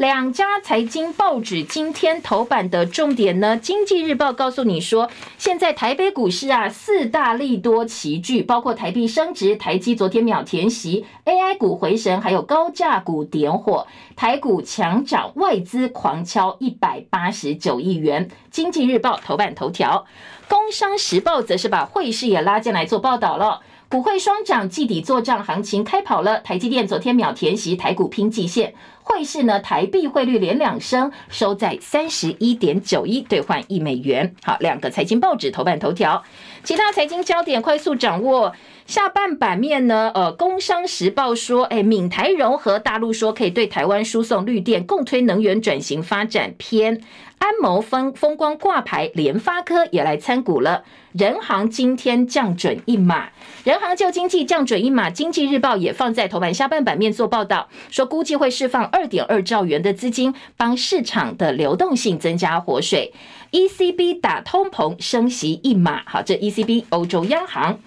[0.00, 13.86] 两家财经报纸今天头版的重点呢，《经济日报》告诉你说，现在台北股市啊，四大利多齐聚，包括台币升值，台积昨天秒填息，AI 股回神，还有高价股点火，
[14.16, 18.26] 台股强涨，外资狂敲一百八十九亿元。
[18.50, 20.06] 《经济日报》头版头条，
[20.50, 23.60] 《工商时报》则是把汇市也拉进来做报道了。
[23.90, 26.38] 股汇双涨，季底做账行情开跑了。
[26.42, 28.72] 台积电昨天秒填息，台股拼季线。
[29.02, 34.32] 汇市呢，台币汇率连两升，收在三十一点九一兑换一美元。
[34.44, 36.22] 好，两个财经报纸头版头条，
[36.62, 38.54] 其他财经焦点快速掌握。
[38.86, 47.00] 下半版面呢，呃，工商时报说，哎，闽台融合，大陆说可以对台湾输送绿电，共推能源转型发展篇。
[47.38, 50.82] 安谋风风光挂牌，联发科也来参股了。
[51.12, 53.30] 人行今天降准一码，
[53.64, 63.14] 人行就经济降准一码，经济日报也放在头版下半版面做报道，说估计会释放二点二兆元的资金，帮市场的流动性增加活水。
[63.52, 67.78] ECB 打通膨，升息一码，好，这 ECB 欧洲央行。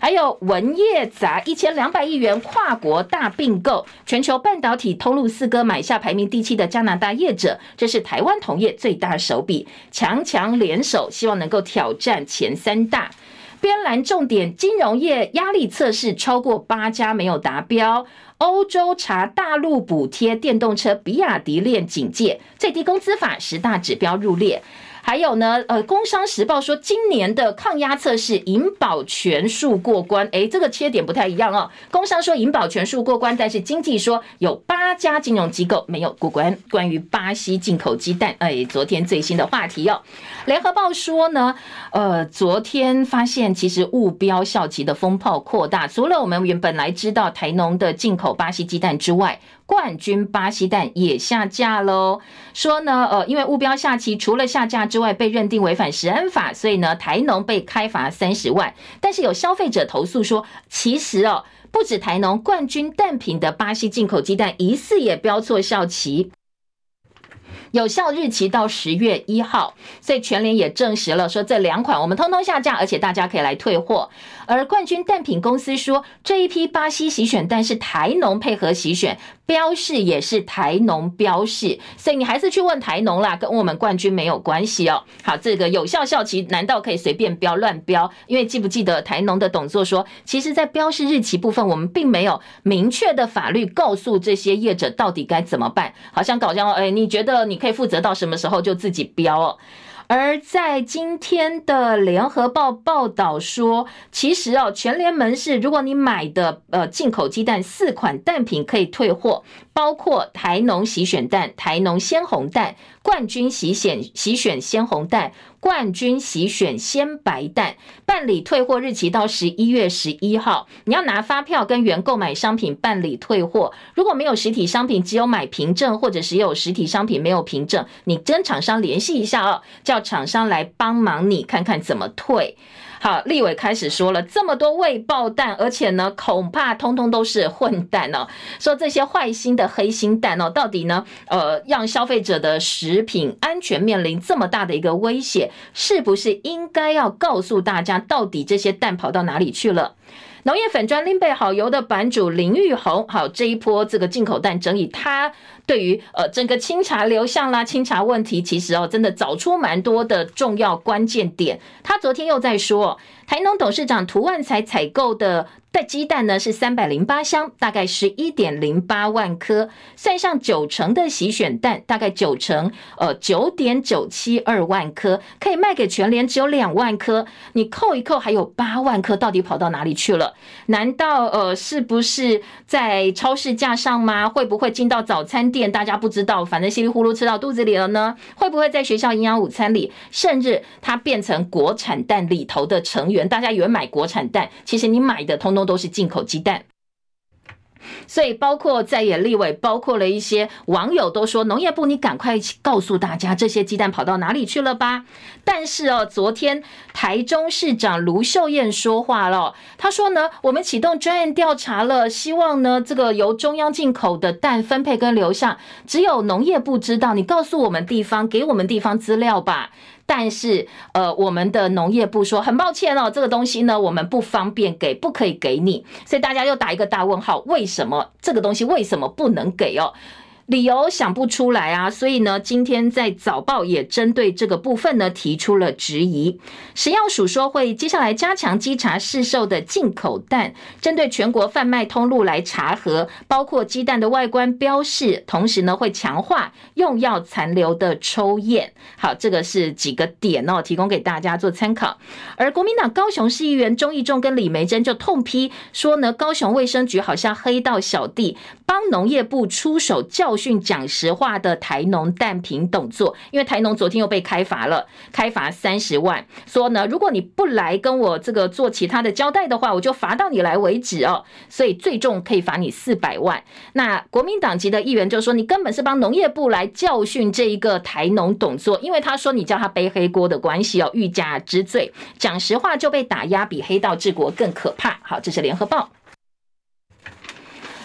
[0.00, 13.12] 还有文业砸一千两百亿元跨国大并购，全球半导体通路四哥买下排名第七的加拿大业者，这是台湾同业最大手笔，强强联手，希望能够挑战前三大。
[13.60, 18.04] 边栏重点，金融业压力测试超过八家没有达标，
[18.38, 24.60] 欧洲查大陆补贴电动车，比亚迪链警戒，最低工资法十大指标入列。
[25.04, 31.68] 还有呢，呃，《工商时报》说今年的抗压测试银保全数过关，诶，这个切点不太一样哦。
[31.90, 36.56] 工商说银保全数过关，但是经济说有八家金融机构没有过关。
[36.70, 40.00] 关于巴西进口鸡蛋，诶，昨天最新的话题哦。
[40.46, 41.56] 《联合报》说呢，
[41.90, 49.40] 呃，昨天发现其实误标效期的风暴扩大，除了我们原本来知道台农的进口巴西鸡蛋之外。
[49.66, 52.20] 冠军巴西蛋也下架喽，
[52.52, 58.74] 说呢，呃，因为误标下期，除了下架之外，被认定违反食安法，所以呢，台农被开罚三十万。
[59.00, 66.32] 但是有消费者投诉说，其实哦，不止台农冠军蛋品的巴西进口鸡蛋疑似也标错效期。
[67.70, 69.72] 有效日期到十月一号，
[70.02, 74.10] 所以全联也证实了，说这两款我们通通下架，而且大家可以来退货。
[74.46, 85.02] 而冠军蛋品公司说，这一批巴西洗选蛋是台农配合洗选，标示也是台农标示，所以你还是去问台农啦，跟我们冠军没有关系哦。
[85.22, 88.10] 好，这个有效效期难道可以随便标乱标？
[88.26, 95.94] 因为记不记得台农的董座说，其实在标示日期部分，我们并没有明确的法律告诉这些业者到底该怎么办。
[96.12, 97.62] 好像搞笑，哎，你觉得你？
[97.62, 99.56] 可以负责到什么时候就自己标哦。
[100.06, 120.66] 而在今天的联合报报道说，其实哦，全联门市如果你买的呃进口鸡蛋四款蛋品可以退货，包括台农喜选蛋、台农鲜红蛋、冠军喜选喜选鲜红蛋、冠军洗选鲜白蛋，办理退货日期到十一月十一号。
[120.86, 123.72] 你要拿发票跟原购买商品办理退货。
[123.94, 130.02] 如果没有实体商品，只有买凭证，或者是有实体商品没有凭证，你跟厂商联系一下哦，叫。
[130.02, 132.56] 厂商来帮忙，你看看怎么退。
[133.02, 138.28] 好，立委开始说了，这么多未爆蛋，而且呢，恐怕通通都是混蛋哦。
[138.60, 149.96] 说这些坏心的黑心蛋哦，到底呢，呃，让消费者的食品安全面临这么大的一个威胁，是不是应该要告诉大家，到底这些蛋跑到哪里去了？
[150.44, 155.32] 农业粉专林贝好油的版主林玉红，好，这一波这个进口蛋争议，他
[155.66, 161.60] 对于呃整个清查流向啦、清查问题，其实哦真的找出蛮多的重要关键点。
[161.82, 165.46] 他昨天又在说，台农董事长涂万才采购的。
[165.72, 180.34] 带鸡蛋呢是三百零八箱，大概十一点零八万颗，算上九成的洗选蛋，大概九成，呃九点九七二万颗，可以卖给全联只有两万颗，你扣一扣还有八万颗，到底跑到哪里去了？
[180.66, 184.28] 难道呃是不是在超市架上吗？
[184.28, 188.14] 会不会进到早餐店，大家不知道，反正稀里糊涂吃到肚子里了呢？
[188.34, 193.26] 会不会在学校营养午餐里，甚至它变成国产蛋里头的成员？
[193.26, 196.64] 大家以为买国产蛋，其实你买的通通都是进口鸡蛋。
[198.06, 205.04] 所以，包括在野立委，包括了一些网友都说，农业部你赶快告诉大家，这些鸡蛋跑到哪里去了吧？
[205.42, 206.62] 但是哦，昨天
[206.94, 219.70] 台中市长卢秀燕说话了，她说呢，我们启动专案调查了，希望呢，这个由中央进口的蛋分配跟流向，只有农业部知道，你告诉我们地方，给我们地方资料吧。
[220.06, 229.92] 但是，呃，我们的农业部说很抱歉哦，这个东西呢，我们不方便给，不可以给你，所以大家又打一个大问号，为什么这个东西为什么不能给哦？
[230.52, 236.38] 理由想不出来啊，所以呢，今天在早报也针对这个部分呢提出了质疑。
[236.74, 248.74] 食药署说会接下来加强稽查市售的进口蛋，针对全国贩卖通路来查核，包括鸡蛋的外观标示，同时呢会强化用药残留的抽验。
[248.98, 251.96] 好，这个是几个点哦，提供给大家做参考。
[252.36, 258.36] 而国民党高雄市议员钟义仲跟李梅珍就痛批说呢，高雄卫生局好像黑道小弟
[258.66, 260.62] 帮农业部出手教训训。
[260.62, 273.42] 讲实话的台农蛋品董座，因为台农昨天又被开罚了，开罚三十万，说呢，如果你不来跟我这个做其他的交代的话，我就罚到你来为止哦，所以最重可以罚你四百万。
[273.72, 284.98] 那国民党籍的议员就说，你根本是帮农业部来教训这一个台农董座，因为他说你叫他背黑锅的关系哦，欲加之罪，讲实话就被打压，比黑道治国更可怕。
[285.02, 285.88] 好，这是联合报。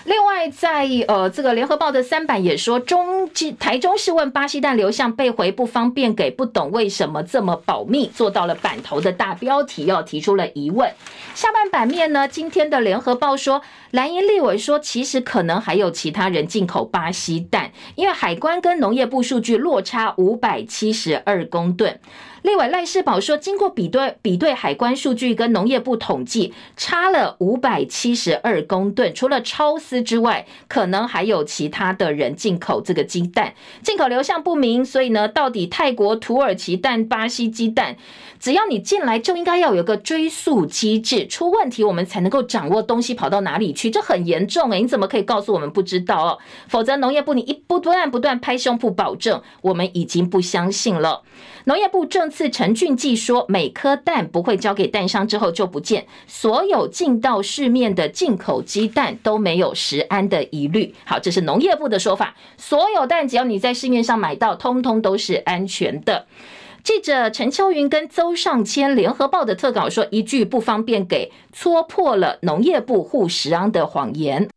[0.08, 3.30] 另外，在呃这个联合报的三版也说，中
[3.60, 10.90] 台中市问巴西蛋流向被回不方便给，不懂为什么这么保密，做到了版头的大标题，要提出了疑问。
[11.36, 22.00] 下半版面呢，今天的联合报说，蓝营立委说，其实可能还有其他人进口巴西蛋，因为海关跟农业部数据落差五百七十二公吨。
[22.48, 29.14] 立委赖世宝说，经过比对比对海关数据跟农业部统计，差了五百七十二公吨。
[29.14, 34.86] 除了超丝之外，可能还有其他的人进口这个鸡蛋，进口流向不明。
[34.86, 37.98] 所以呢，到底泰国、土耳其蛋、巴西鸡蛋，
[38.40, 46.40] 只要你进来，就应该要有个追溯机制，出问题我们才能够掌握东西跑到哪里去，这很严重诶、你怎么可以告诉我们不知道哦？
[46.70, 51.24] 否则农业部你一不断不断拍胸脯保证，我们已经不相信了。
[51.66, 60.94] 农业部政次陈俊记说，每颗蛋不会交给蛋商之后就不见，所有进到市面的进口鸡蛋都没有食安的疑虑。
[61.04, 66.28] 好，这是农业部的说法，所有蛋只要你在市面上买到，通通都是安全的。
[66.84, 74.48] 记者陈秋云跟邹上谦联合报的特稿说，一句不方便给，戳破了农业部护食安的谎言。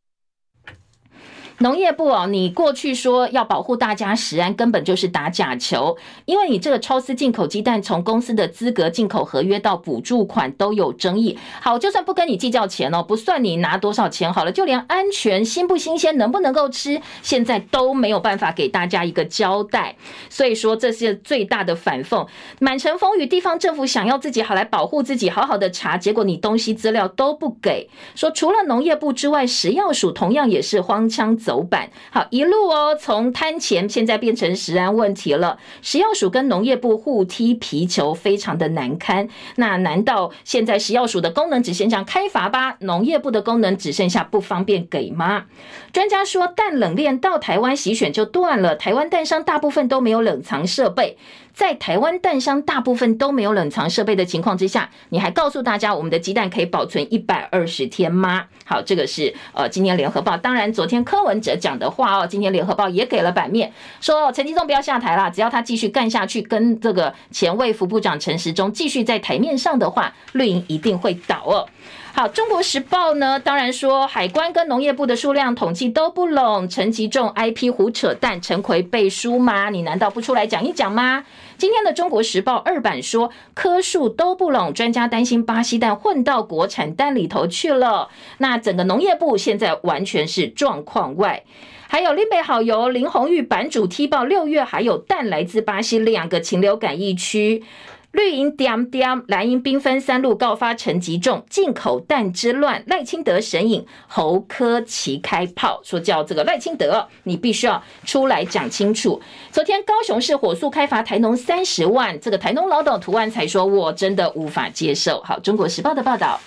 [1.63, 5.95] 农业部哦，你过去说要保护大家食安，根本就是打假球。
[6.25, 11.39] 因为你这个超丝进口鸡蛋，从公司的资格进口合约到补助款都有争议。
[11.61, 19.95] 好，就算不跟你计较钱哦，不算你拿多少钱好了，就连安全、新不新鲜、能不能够吃，现在都没有办法给大家一个交代。
[20.31, 22.27] 所以说，这是最大的反讽。
[22.59, 27.91] 满城风雨，地方政府想要自己好来保护自己，好好的查，结果你东西资料都不给。
[28.15, 31.50] 说除了农业部之外，食药署同样也是荒腔走。
[31.51, 35.59] 走板好一路哦，从摊钱现在变成食安问题了。
[35.83, 39.29] 食药署跟农业部互踢皮球，非常的难堪。
[39.57, 42.77] 那难道现在食药署的功能只剩下开罚吧？
[42.79, 45.47] 农业部的功能只剩下不方便给吗？
[45.93, 48.77] 专家说，蛋冷链到台湾洗选就断了。
[48.77, 51.19] 台湾蛋商大部分都没有冷藏设备。
[51.53, 58.47] 在台湾蛋商大部分都没有冷藏设备的情况之下，你还告诉大家我们的鸡蛋可以保存一百二十天吗？
[58.65, 71.69] 好，这个是呃今天联合报，当然昨天柯文哲讲的话哦，今天联合报也给了版面，说陈吉仲不要下台了，只要他继续干下去，跟这个前卫福部长陈时中继续在台面上的话，绿营一定会倒哦。
[72.13, 79.71] 好，中国时报呢，当然说海关跟农业部的数量统计都不拢，陈吉仲 IP 胡扯淡，陈奎背书吗？
[79.71, 81.25] 你难道不出来讲一讲吗？
[81.57, 88.09] 今天的中国时报二版说棵数都不拢，专家担心巴西蛋混到国产蛋里头去了。
[88.39, 91.45] 那整个农业部现在完全是状况外。
[91.89, 97.65] 还有林北好友林红玉版主踢爆，六月还有蛋来自巴西两个禽流感疫区。
[98.13, 109.21] 绿营点点，蓝营兵分三路告发陈吉仲进口弹之乱，赖清德神隐，侯科奇开炮，说叫这个赖清德，你必须要出来讲清楚。
[109.53, 115.23] 昨天高雄市火速开罚台农三十万，这个台农老董涂万才说，我真的无法接受。
[115.23, 116.41] 好，中国时报的报道。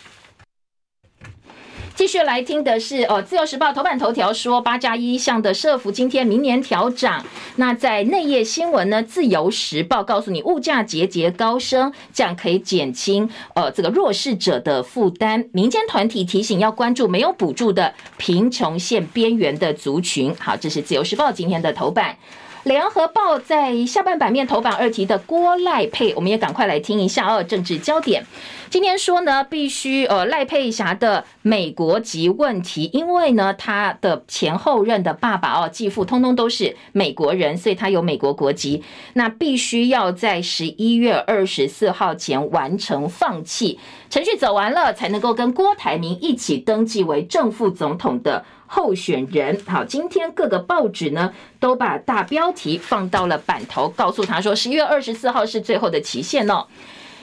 [1.95, 7.23] 继续来听的是哦，《自由时报》头版头条说八加一项的社福今天明年调涨。
[7.57, 15.47] 那在内页新闻呢，《自由时报》告诉你物价节节高升，这样可以减轻呃这个弱势者的负担。
[15.51, 20.33] 民间团体提醒要关注没有补助的贫穷线边缘的族群。
[20.39, 22.17] 好，这是《自由时报》今天的头版。
[22.63, 27.43] 联合报在下半版面头版二题的郭赖佩，我们也赶快来听一下哦。
[27.43, 28.25] 政治焦点，
[28.69, 38.81] 今天说呢，必须呃赖佩霞的美国籍问题，因为呢，他的前后任的爸爸哦、继父通通都是美国人，所以他有美国国籍，
[39.15, 43.77] 那必须要在十一月二十四号前完成放弃
[44.09, 48.45] 程序，走完了才能够跟郭台铭一起登记为正副总统的。
[48.75, 56.65] 候选人好，今天各个报纸呢都把大标题放到了版头，告诉他说十一月二十四号是最后的期限哦。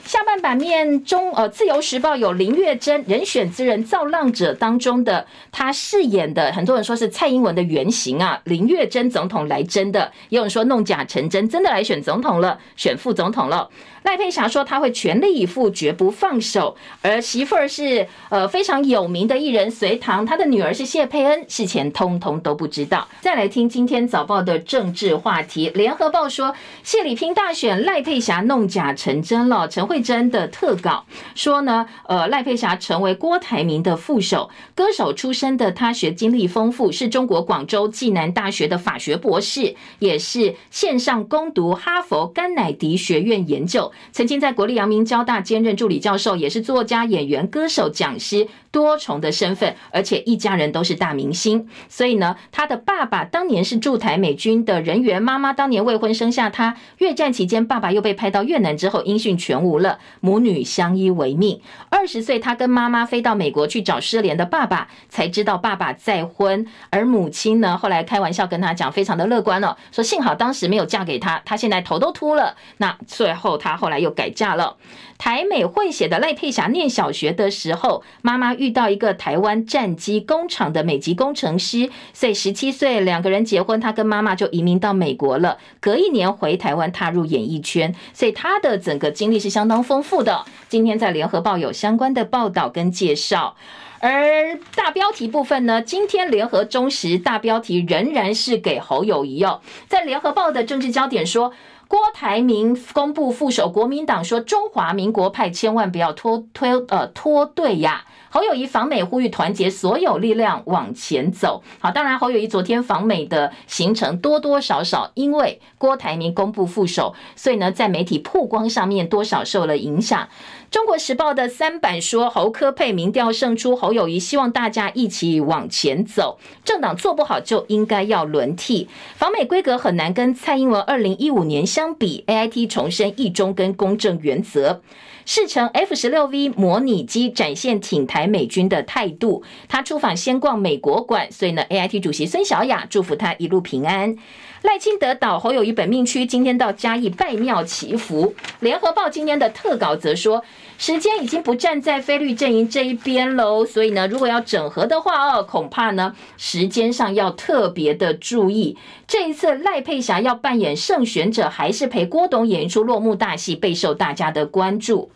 [0.05, 13.69] 下半版面中，呃，《自由时报》有林月珍人选之人造浪者当中的他饰演的，很多人说是蔡英文的原型啊，林月珍总统来真的，也有人说弄假成真，真的来选总统了，选副总统了。
[14.03, 16.75] 赖佩霞说他会全力以赴，绝不放手。
[17.01, 23.07] 而媳妇儿是呃非常有名的艺人隋棠，他的女儿是谢佩恩，事前通通都不知道。
[23.21, 29.67] 再来听今天早报的政治话题，联合报说谢礼拼大选，赖佩霞弄假成真了。
[29.67, 43.90] 陈慧珍的特稿说呢，呃赖佩霞成为郭台铭的副手，歌手出身的他学经历丰富，是中国广州暨南大学的法学博士，也是线上攻读哈佛甘乃迪学院研究。
[44.11, 51.67] 曾经在国立阳明交大兼任助理教授，也是作家、演员、歌手、讲师，多重的身份，而且一家人都是大明星。
[51.89, 56.75] 所以呢，他的爸爸当年是驻台美军的人员，妈妈当年未婚生下他。
[56.97, 61.61] 越战期间，爸爸又被派到越南之后，音讯全无了，母女相依为命。
[61.89, 66.65] 二十岁，他跟妈妈飞到美国去找失联的爸爸，才知道爸爸再婚。
[66.89, 72.55] 而母亲呢，后来开玩笑跟他讲，非常的乐观哦，说幸好当时没有嫁给他，他现在头都秃了。
[72.77, 74.77] 那最后他后来又改嫁了。
[75.17, 85.57] 台美混血的赖佩霞念小学的时候，妈妈遇到一个台湾战机工厂的美籍工程师，所以十七岁两个人结婚，他跟妈妈就移民到美国了。
[85.79, 90.45] 隔一年回台湾踏入演艺圈，所以他的整个经历是相当丰富的。
[90.69, 93.55] 今天在联合报有相关的报道跟介绍，
[93.99, 101.53] 而大标题部分呢，今天联合中时大标题仍然是给侯友谊哦，在联合报的政治焦点说。
[101.91, 108.05] 郭台铭公布副手，国民党说中华民国派千万不要脱推呃脱队呀。
[108.29, 111.61] 侯友谊访美呼吁团结所有力量往前走。
[111.79, 120.29] 好，当然侯友谊昨天访美的行程多多少少因为郭台铭公布副手，所以呢在媒体曝光上面多少受了影响。
[120.71, 126.39] 中国时报的三版说，侯科配民调胜出，侯友宜希望大家一起往前走。
[126.63, 128.87] 政党做不好就应该要轮替。
[129.17, 132.23] 访美规格很难跟蔡英文二零一五年相比。
[132.25, 134.81] AIT 重申一中跟公正原则。
[135.25, 139.43] 试乘 F 十六 V 模拟机展现挺台美军的态度。
[139.67, 144.15] 他出访先逛美国馆，所以呢，AIT 主席孙小雅祝福他一路平安。
[144.61, 148.35] 赖清德岛侯友宜本命区，今天到嘉义拜庙祈福。
[148.59, 150.43] 联合报今天的特稿则说，
[150.77, 158.77] 时间已经不站在菲律宾阵营这一边喽，所以呢，如果要整合的话哦，恐怕呢时间上要特别的注意。
[159.07, 165.11] 这一次赖佩霞要扮演胜选者，还是陪郭董演一出落幕大戏，备受大家的关注。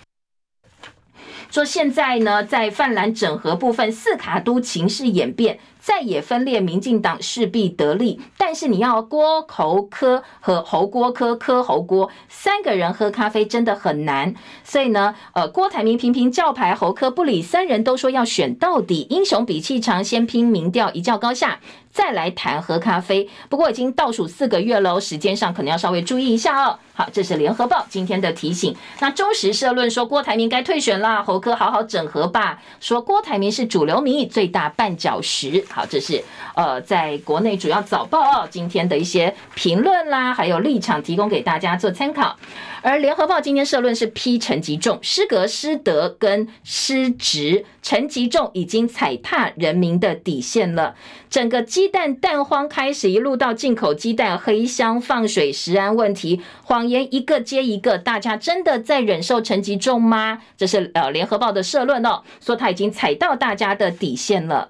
[1.51, 8.19] 说现在呢，在泛蓝整合部分，四卡都情势演变，再也分裂，民进党势必得利。
[8.39, 14.33] 但是你要郭侯科和侯郭科柯侯郭三个人喝咖啡真的很难。
[14.63, 19.05] 所以呢，呃，郭台铭频频叫牌，侯科不理，三人都说要选到底。
[19.11, 21.59] 英雄比气长，先拼民调，一较高下。
[21.91, 26.77] 再来谈喝咖啡，不过已经倒数四个月喽，时间上可能要稍微注意一下哦。
[26.93, 28.75] 好，这是联合报今天的提醒。
[28.99, 32.61] 那中时社论说郭台铭该退选啦，侯科好好整合吧。
[32.81, 35.65] 说郭台铭是主流民意最大绊脚石。
[35.75, 36.23] 好，这是
[36.55, 42.39] 呃在国内主要早报哦今天的一些评论啦，还有立场提供给大家做参考。
[42.81, 50.95] 而联合报今天社论是批陈吉仲失格、失德跟失职，陈吉仲已经踩踏人民的底线了。
[51.29, 60.41] 整个鸡蛋蛋荒开始，一路到进口鸡蛋黑箱放水、食安问题，谎言一个接一个，大家真的在忍受陈吉仲吗？
[60.55, 64.69] 这是呃联合报的社论哦，说他已经踩到大家的底线了。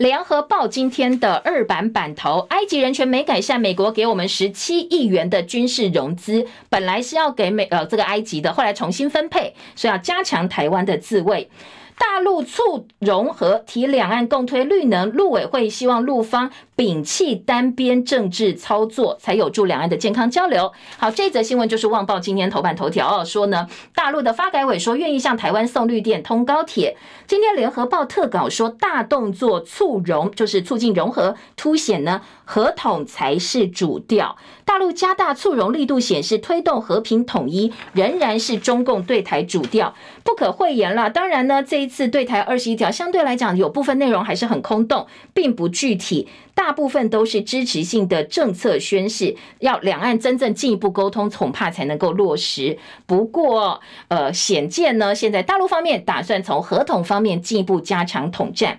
[0.00, 11.50] 联合报今天的二版版头，埃及人权没改善，美国给我们十七亿元的军事融资，本来是要给美呃这个埃及的，后来重新分配，所以要加强台湾的自卫。
[11.98, 16.50] 大陆促融合，提两岸共推绿能，陆委会希望陆方
[16.80, 20.72] 摒弃单边政治操作，才有助两岸的健康交流。
[20.96, 26.96] 好，这则新闻就是《旺报》今天头版头条哦，说呢，大陆的发改委说愿意向台湾送绿电、通高铁。
[27.26, 34.38] 今天《联合报》特稿说，大动作促融，就是促进融合，凸显呢和统才是主调。
[34.64, 41.10] 大陆加大促融力度，显示推动和平统一仍然是中共对台主调，不可讳言了。
[41.10, 46.26] 当然呢，这一次对台二十一条相对来讲有部分内容还是很空洞，并不具体，
[46.62, 52.76] 大部分都是支持性的政策宣示，要两岸真正进一步沟通，恐怕才能够落实。
[53.06, 58.78] 不过，呃，显见呢，现在大陆方面打算从合同方面进一步加强统战。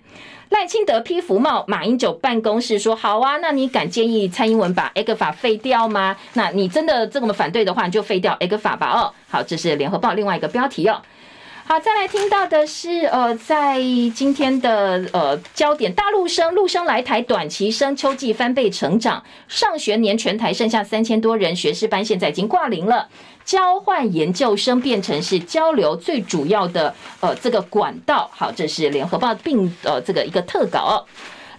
[0.50, 6.16] 赖清德批服贸，马英九办公室说：“好啊，那你敢建议蔡英文把 ECFA 废掉吗？
[6.34, 11.02] 那你真的这么反对的话，你就废掉 ECFA 吧。”哦，好，这是联合报另外一个标题哦。
[11.64, 13.80] 好，再来听到的是，呃，在
[14.14, 23.08] 今天的呃焦点，大陆生陆生来台，短期生秋季翻倍成长，上学年全台剩下三千多人，学士班现在已经挂零了。
[23.44, 31.06] 交换研究生变成是交流最主要的呃这个管道，好，这是联合报并呃这个一个特稿。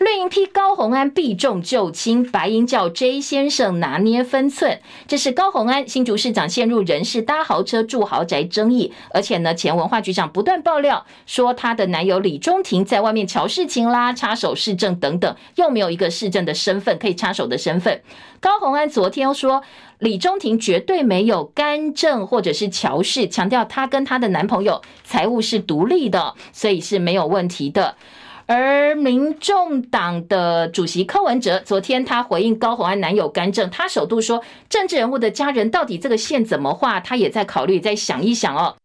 [0.02, 4.80] 绿营批高虹安避重就轻，白银叫 J 先生拿捏分寸。
[5.06, 18.02] 这是高虹安新竹市长陷入人事搭豪车住豪宅争议，而且呢前文化局长不断爆料说她的男友李中庭在外面乔事情啦，插手市政等等，又没有一个市政的身份可以插手的身份。
[18.40, 19.62] 高虹安昨天说。
[19.98, 27.94] 李中庭绝对没有干政或者是乔事，强调她跟她的男朋友财务是独立的，所以是没有问题的。
[28.54, 38.76] 而民众党的主席柯文哲昨天他回应高虹安男友干政，他首度说政治人物的家人到底这个线怎么画，他也在考虑，在想一想哦。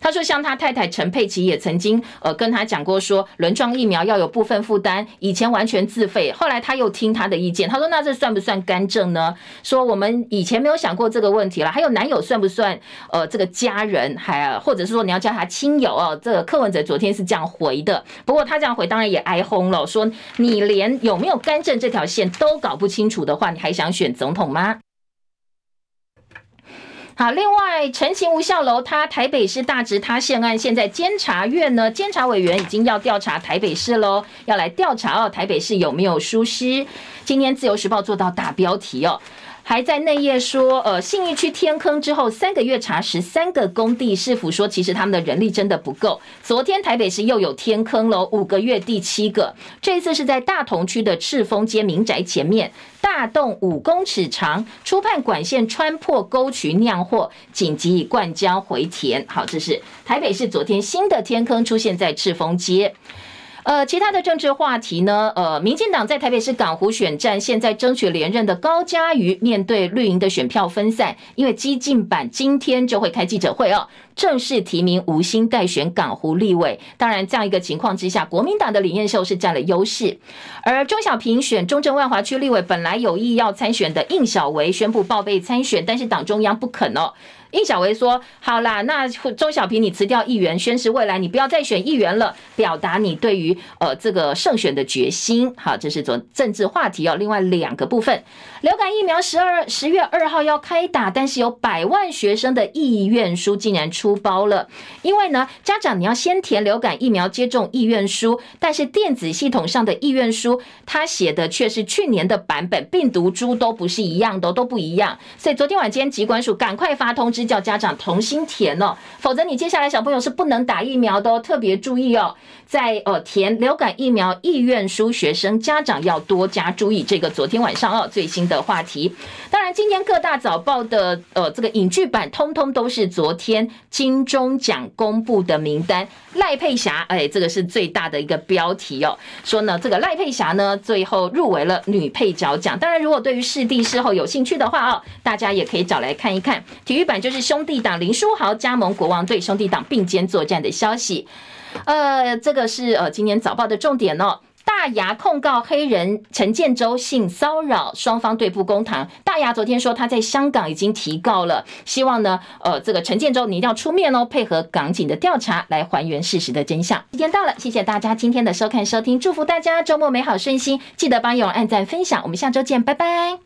[0.00, 9.34] 他说，像他太太陈佩琪也曾经呃跟他讲过，说轮状疫苗要有部分负担，以前完全自费，后来他又听他的意见，他说那这算不算干政呢？
[9.62, 11.70] 说我们以前没有想过这个问题了。
[11.70, 12.78] 还有男友算不算
[13.10, 16.18] 呃这个家人，还或者是说你要叫他亲友哦？
[16.22, 24.78] 这个柯文哲昨天是这样回的，不过他这样回当然也挨轰了，说你连有没有干政这条线都搞不清楚的话，你还想选总统吗？
[27.14, 36.86] 好，另外陈情吴孝楼，他台北市大直塌陷案，现在监察院呢，监察委员已经要调查台北市喽，要来调查哦，台北市有没有疏失？
[37.24, 39.20] 今天自由时报做到大标题哦。
[39.72, 46.20] 还在内页说，呃，信义区天坑之后三个月查十三个工地，市府说其实他们的人力真的不够。
[46.42, 52.70] 昨天台北市又有天坑喽，五个月第七个，这一次是在大同区的赤峰街民宅前面，
[53.00, 59.24] 大洞五公尺长，初判管线穿破沟渠酿祸，紧急灌浆回填。
[59.26, 62.94] 好，这是台北市昨天新的天坑出现在赤峰街。
[63.64, 65.32] 呃，其他的政治话题呢？
[65.36, 73.86] 呃，民进党在台北市港湖选战，现在争取连任的高嘉瑜，面对绿营的选票分散，因为激进版今天就会开记者会哦，
[74.16, 76.80] 正式提名吴欣岱选港湖立委。
[76.96, 80.18] 当然，这样一个情况之下，国民党的李彦秀是占了优势，
[80.64, 87.12] 而钟小平选中正万华区立委，本来有意要参选的应晓薇宣布报备参选，但是党中央不肯哦。
[87.52, 95.52] 应小薇说：“好啦，那钟小平，你辞掉议员，宣誓未来你不要再选议员了，表达你对于呃这个胜选的决心。
[95.56, 97.14] 好，这是做政治话题哦。
[97.16, 98.24] 另外两个部分，
[98.62, 104.68] 流感疫苗十二十月二号要开打，但是有百万学生的意愿书竟然出包了。
[105.02, 115.18] 因为呢，家长你要先填流感疫苗接种意愿书，但是电子系统上的意愿书，他写的却是去年的版本，病毒株都不是一样的，都不一样。
[115.36, 122.36] 所以昨天晚间疾管署赶快发通知。”叫家长重新填哦，否则你接下来小朋友是不能打疫苗的哦，特别注意哦，
[122.66, 127.02] 在呃填流感疫苗意愿书，学生家长要多加注意。
[127.02, 129.14] 这个昨天晚上哦最新的话题，
[129.50, 136.06] 当然今天各大早报的呃这个影剧版，通通都是昨天金钟奖公布的名单。
[136.34, 142.78] 赖佩霞，哎，这个是最大的一个标题哦，说呢这个赖佩霞呢最后入围了女配角奖。
[142.78, 146.62] 当然，如果对于视帝视后有兴趣的话哦，大家也可以找来看一看。
[146.84, 151.26] 体育版就是兄弟党林书豪加盟国王队，兄弟党并肩作战的消息。
[151.84, 154.40] 呃，这个是呃今年早报的重点哦。
[154.64, 159.08] 大牙控告黑人陈建州性骚扰，双方对簿公堂。
[159.24, 166.98] 大牙昨天说他在香港已经提告了，希望呢，呃，这个陈建州你一定要出面哦，配合港警的调查来还原事实的真相。
[167.12, 173.42] 时间到了，谢谢大家今天的收看收听，祝福大家周末美好顺心，记得帮勇按赞分享，我们下周见，拜拜。